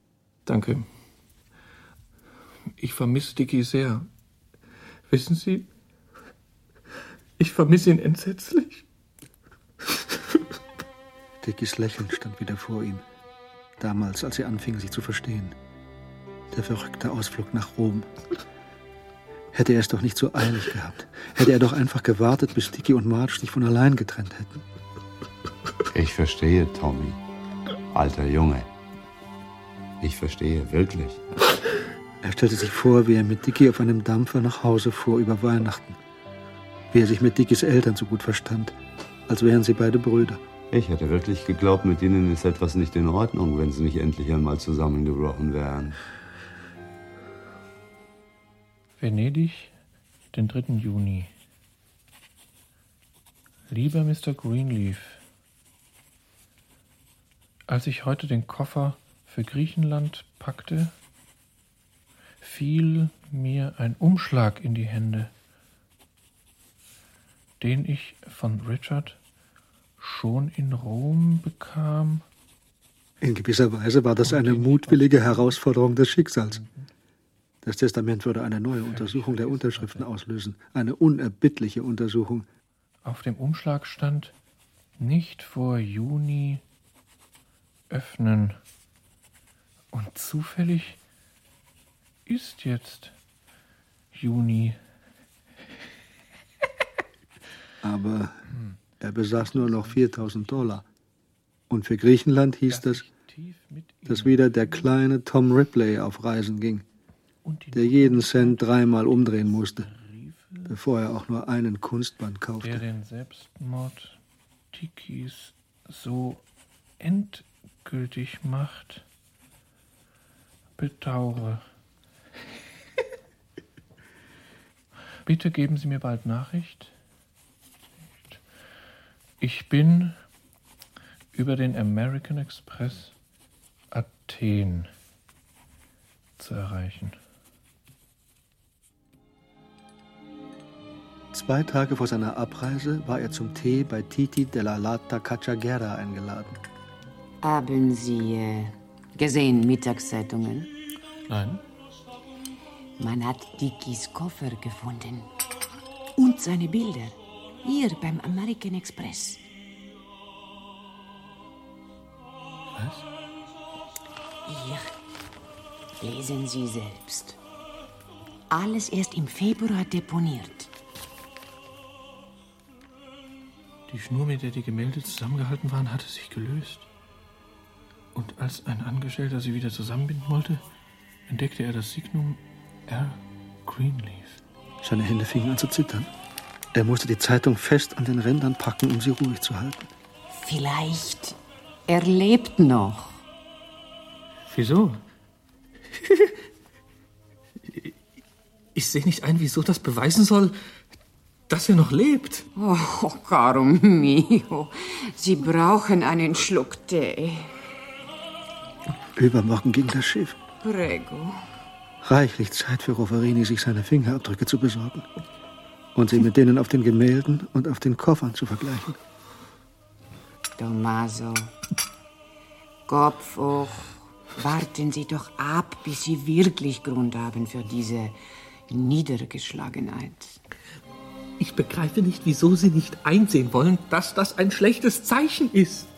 [0.47, 0.83] Danke.
[2.77, 4.07] Ich vermisse Dicky sehr.
[5.11, 5.67] Wissen Sie,
[7.39, 8.85] ich vermisse ihn entsetzlich.
[11.47, 12.99] Dickys Lächeln stand wieder vor ihm.
[13.81, 15.55] Damals, als sie anfing, sich zu verstehen.
[16.57, 18.03] Der verrückte Ausflug nach Rom.
[19.53, 21.07] Hätte er es doch nicht so eilig gehabt.
[21.35, 24.61] Hätte er doch einfach gewartet, bis Dicky und Marge sich von allein getrennt hätten.
[25.95, 27.13] Ich verstehe, Tommy.
[27.95, 28.63] Alter Junge.
[30.03, 31.11] Ich verstehe, wirklich.
[32.23, 35.43] Er stellte sich vor, wie er mit Dicky auf einem Dampfer nach Hause fuhr über
[35.43, 35.97] Weihnachten.
[36.93, 38.73] Wie er sich mit Dickys Eltern so gut verstand,
[39.29, 40.39] als wären sie beide Brüder.
[40.73, 44.33] Ich hätte wirklich geglaubt, mit ihnen ist etwas nicht in Ordnung, wenn sie nicht endlich
[44.33, 45.95] einmal zusammengebrochen wären.
[49.01, 49.73] Venedig,
[50.37, 50.75] den 3.
[50.75, 51.27] Juni.
[53.69, 54.33] Lieber Mr.
[54.33, 55.01] Greenleaf,
[57.67, 58.97] als ich heute den Koffer
[59.27, 60.93] für Griechenland packte,
[62.41, 65.31] fiel mir ein Umschlag in die Hände,
[67.65, 69.20] den ich von Richard
[70.01, 72.23] schon in Rom bekam.
[73.21, 76.63] In gewisser Weise war das eine mutwillige Herausforderung des Schicksals.
[77.61, 82.45] Das Testament würde eine neue Untersuchung der Unterschriften auslösen, eine unerbittliche Untersuchung.
[83.05, 84.33] Auf dem Umschlag stand
[84.99, 86.61] nicht vor Juni
[87.91, 88.55] öffnen.
[89.91, 90.97] Und zufällig
[92.25, 93.13] ist jetzt
[94.13, 94.75] Juni.
[97.83, 98.33] Aber
[99.01, 100.85] er besaß nur noch 4000 Dollar.
[101.69, 103.05] Und für Griechenland hieß das,
[104.03, 106.83] dass wieder der kleine Tom Ripley auf Reisen ging,
[107.75, 109.87] der jeden Cent dreimal umdrehen musste,
[110.51, 112.79] bevor er auch nur einen Kunstband der kaufte.
[112.79, 114.19] den Selbstmord
[114.73, 115.55] Tikis
[115.89, 116.37] so
[116.99, 119.05] endgültig macht,
[120.77, 121.61] bedauere.
[125.25, 126.91] Bitte geben Sie mir bald Nachricht.
[129.43, 130.13] Ich bin
[131.33, 133.13] über den American Express
[133.89, 134.87] Athen
[136.37, 137.13] zu erreichen.
[141.33, 146.55] Zwei Tage vor seiner Abreise war er zum Tee bei Titi della Lata Cacciaghera eingeladen.
[147.41, 148.65] Haben Sie äh,
[149.17, 150.67] gesehen Mittagszeitungen?
[151.31, 151.59] Nein.
[152.99, 155.23] Man hat Dickies Koffer gefunden.
[156.17, 157.09] Und seine Bilder.
[157.65, 159.39] Hier beim American Express.
[162.77, 163.05] Was?
[164.65, 164.79] Hier.
[166.11, 167.37] Lesen Sie selbst.
[168.49, 170.69] Alles erst im Februar deponiert.
[173.93, 176.81] Die Schnur, mit der die Gemälde zusammengehalten waren, hatte sich gelöst.
[178.15, 180.59] Und als ein Angestellter sie wieder zusammenbinden wollte,
[181.29, 182.37] entdeckte er das Signum
[182.87, 183.13] R.
[183.67, 184.43] Greenleaf.
[184.83, 186.07] Seine Hände fingen an zu zittern.
[186.73, 189.87] Er musste die Zeitung fest an den Rändern packen, um sie ruhig zu halten.
[190.47, 191.35] Vielleicht.
[191.87, 193.09] Er lebt noch.
[194.55, 194.93] Wieso?
[198.73, 200.53] Ich sehe nicht ein, wieso das beweisen soll,
[201.49, 202.45] dass er noch lebt.
[202.57, 204.71] Oh, caro mio.
[205.15, 207.33] Sie brauchen einen Schluck Tee.
[209.17, 210.35] Übermorgen ging das Schiff.
[210.63, 211.35] Prego.
[212.05, 215.03] Reichlich Zeit für Roverini, sich seine Fingerabdrücke zu besorgen.
[215.95, 218.95] Und sie mit denen auf den Gemälden und auf den Koffern zu vergleichen.
[220.59, 221.35] Tommaso.
[222.87, 223.69] Kopf hoch.
[224.43, 228.11] Warten Sie doch ab, bis Sie wirklich Grund haben für diese
[228.71, 230.13] Niedergeschlagenheit.
[231.39, 235.89] Ich begreife nicht, wieso Sie nicht einsehen wollen, dass das ein schlechtes Zeichen ist.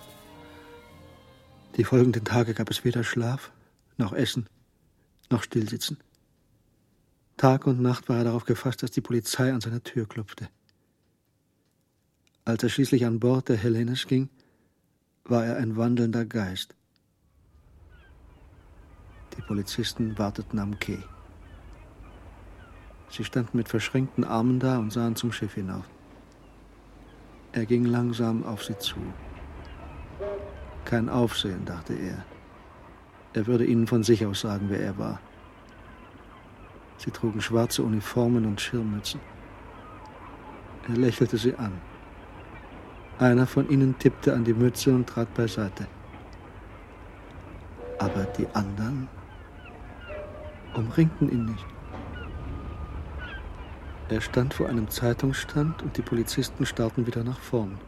[1.77, 3.51] Die folgenden Tage gab es weder Schlaf,
[3.97, 4.47] noch Essen,
[5.31, 5.99] noch Stillsitzen.
[7.37, 10.49] Tag und Nacht war er darauf gefasst, dass die Polizei an seine Tür klopfte.
[12.45, 14.29] Als er schließlich an Bord der Hellenes ging,
[15.25, 16.75] war er ein wandelnder Geist.
[19.37, 21.03] Die Polizisten warteten am Quai.
[23.09, 25.85] Sie standen mit verschränkten Armen da und sahen zum Schiff hinauf.
[27.53, 28.97] Er ging langsam auf sie zu.
[30.85, 32.25] Kein Aufsehen, dachte er.
[33.35, 35.21] Er würde ihnen von sich aus sagen, wer er war.
[37.03, 39.21] Sie trugen schwarze Uniformen und Schirmmützen.
[40.89, 41.73] Er lächelte sie an.
[43.19, 45.89] Einer von ihnen tippte an die Mütze und trat beiseite.
[47.99, 49.09] Aber die anderen
[50.75, 51.67] umringten ihn nicht.
[54.09, 57.79] Er stand vor einem Zeitungsstand und die Polizisten starrten wieder nach vorn.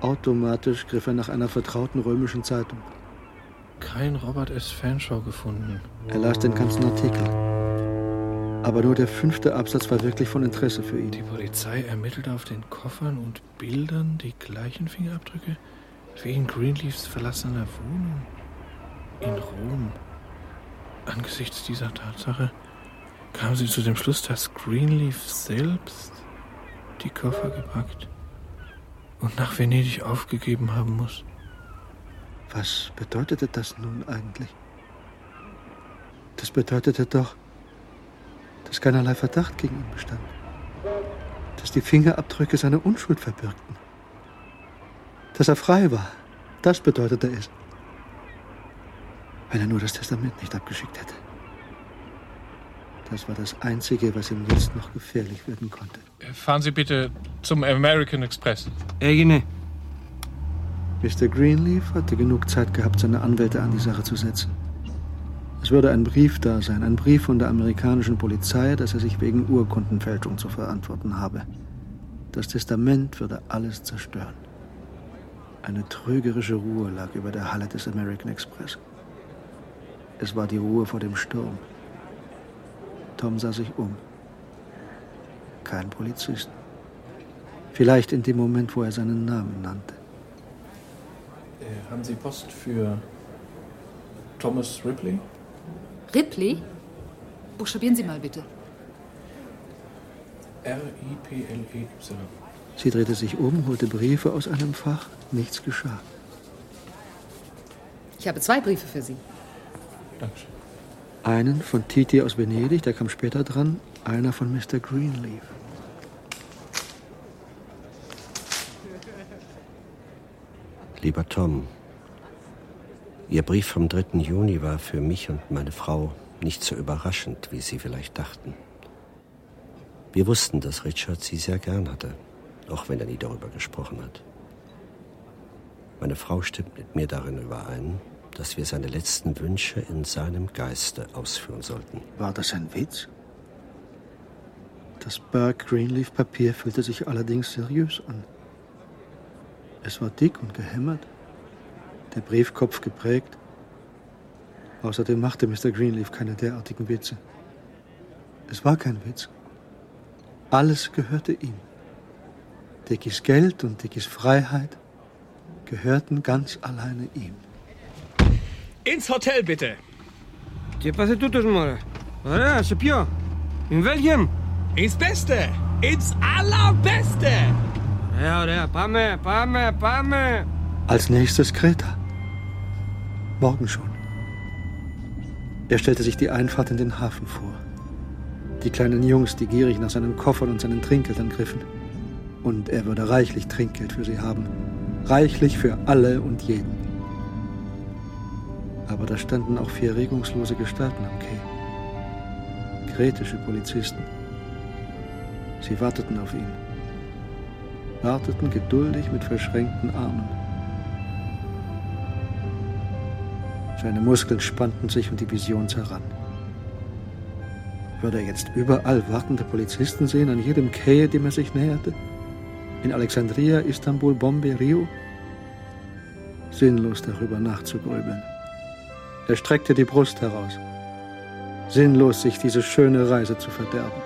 [0.00, 2.78] Automatisch griff er nach einer vertrauten römischen Zeitung.
[3.80, 4.70] Kein Robert S.
[4.70, 5.80] Fanshaw gefunden.
[6.08, 7.61] Er las den ganzen Artikel.
[8.62, 11.10] Aber nur der fünfte Absatz war wirklich von Interesse für ihn.
[11.10, 15.56] Die Polizei ermittelte auf den Koffern und Bildern die gleichen Fingerabdrücke
[16.22, 18.22] wie in Greenleafs verlassener Wohnung
[19.20, 19.92] in Rom.
[21.06, 22.52] Angesichts dieser Tatsache
[23.32, 26.12] Kamen Sie zu dem Schluss, dass Greenleaf selbst
[27.02, 28.08] die Koffer gepackt
[29.20, 31.24] und nach Venedig aufgegeben haben muss?
[32.52, 34.54] Was bedeutete das nun eigentlich?
[36.36, 37.34] Das bedeutete doch,
[38.72, 40.18] dass keinerlei Verdacht gegen ihn bestand.
[41.58, 43.76] Dass die Fingerabdrücke seine Unschuld verbürgten.
[45.36, 46.08] Dass er frei war.
[46.62, 47.50] Das bedeutete es.
[49.50, 51.12] Wenn er nur das Testament nicht abgeschickt hätte.
[53.10, 56.00] Das war das Einzige, was ihm jetzt noch gefährlich werden konnte.
[56.32, 57.10] Fahren Sie bitte
[57.42, 58.70] zum American Express.
[59.00, 59.42] Egine.
[61.02, 61.28] Mr.
[61.28, 64.61] Greenleaf hatte genug Zeit gehabt, seine Anwälte an die Sache zu setzen.
[65.62, 69.20] Es würde ein Brief da sein, ein Brief von der amerikanischen Polizei, dass er sich
[69.20, 71.42] wegen Urkundenfälschung zu verantworten habe.
[72.32, 74.34] Das Testament würde alles zerstören.
[75.62, 78.76] Eine trügerische Ruhe lag über der Halle des American Express.
[80.18, 81.56] Es war die Ruhe vor dem Sturm.
[83.16, 83.94] Tom sah sich um.
[85.62, 86.50] Kein Polizist.
[87.72, 89.94] Vielleicht in dem Moment, wo er seinen Namen nannte.
[91.60, 92.98] Äh, haben Sie Post für
[94.40, 95.20] Thomas Ripley?
[96.14, 96.62] Ripley?
[97.58, 98.44] Buchstabieren Sie mal bitte.
[100.64, 102.16] R-I-P-L-E-Y.
[102.76, 105.06] Sie drehte sich um, holte Briefe aus einem Fach.
[105.30, 106.00] Nichts geschah.
[108.18, 109.16] Ich habe zwei Briefe für Sie.
[110.18, 110.48] Dankeschön.
[111.24, 113.80] Einen von Titi aus Venedig, der kam später dran.
[114.04, 114.80] Einer von Mr.
[114.80, 115.42] Greenleaf.
[121.00, 121.66] Lieber Tom,
[123.32, 124.18] Ihr Brief vom 3.
[124.18, 126.12] Juni war für mich und meine Frau
[126.42, 128.52] nicht so überraschend, wie Sie vielleicht dachten.
[130.12, 132.12] Wir wussten, dass Richard Sie sehr gern hatte,
[132.68, 134.22] auch wenn er nie darüber gesprochen hat.
[135.98, 138.02] Meine Frau stimmt mit mir darin überein,
[138.36, 142.02] dass wir seine letzten Wünsche in seinem Geiste ausführen sollten.
[142.18, 143.08] War das ein Witz?
[145.00, 148.24] Das Burke Greenleaf Papier fühlte sich allerdings seriös an.
[149.82, 151.00] Es war dick und gehämmert,
[152.14, 153.36] der Briefkopf geprägt.
[154.82, 155.70] Außerdem machte Mr.
[155.70, 157.16] Greenleaf keine derartigen Witze.
[158.50, 159.28] Es war kein Witz.
[160.50, 161.54] Alles gehörte ihm.
[162.88, 164.76] Dickies Geld und Dickies Freiheit
[165.64, 167.34] gehörten ganz alleine ihm.
[168.84, 169.76] Ins Hotel bitte.
[170.82, 171.78] Ce passt tut es mal?
[172.24, 173.06] Ja, Sepia.
[173.70, 174.28] In welchem?
[174.74, 175.48] Ins Beste.
[175.80, 177.30] Ins Allerbeste.
[178.20, 180.44] Ja, ja, Pame, Pame, Pame.
[180.88, 181.96] Als nächstes Kreta.
[183.42, 183.90] Morgen schon.
[185.68, 187.52] Er stellte sich die Einfahrt in den Hafen vor.
[188.62, 191.60] Die kleinen Jungs, die gierig nach seinen Koffern und seinen Trinkgeldern griffen.
[192.44, 194.46] Und er würde reichlich Trinkgeld für sie haben.
[195.06, 196.70] Reichlich für alle und jeden.
[198.86, 202.94] Aber da standen auch vier regungslose Gestalten am Quai.
[202.94, 204.04] Kretische Polizisten.
[205.62, 206.46] Sie warteten auf ihn.
[208.02, 210.41] Warteten geduldig mit verschränkten Armen.
[213.82, 216.02] Seine Muskeln spannten sich und die Vision zerrann.
[218.00, 221.92] Würde er jetzt überall wartende Polizisten sehen, an jedem Quai, dem er sich näherte?
[222.84, 224.86] In Alexandria, Istanbul, Bombay, Rio?
[226.50, 228.22] Sinnlos darüber nachzugrübeln.
[229.28, 230.58] Er streckte die Brust heraus.
[231.68, 234.01] Sinnlos, sich diese schöne Reise zu verderben.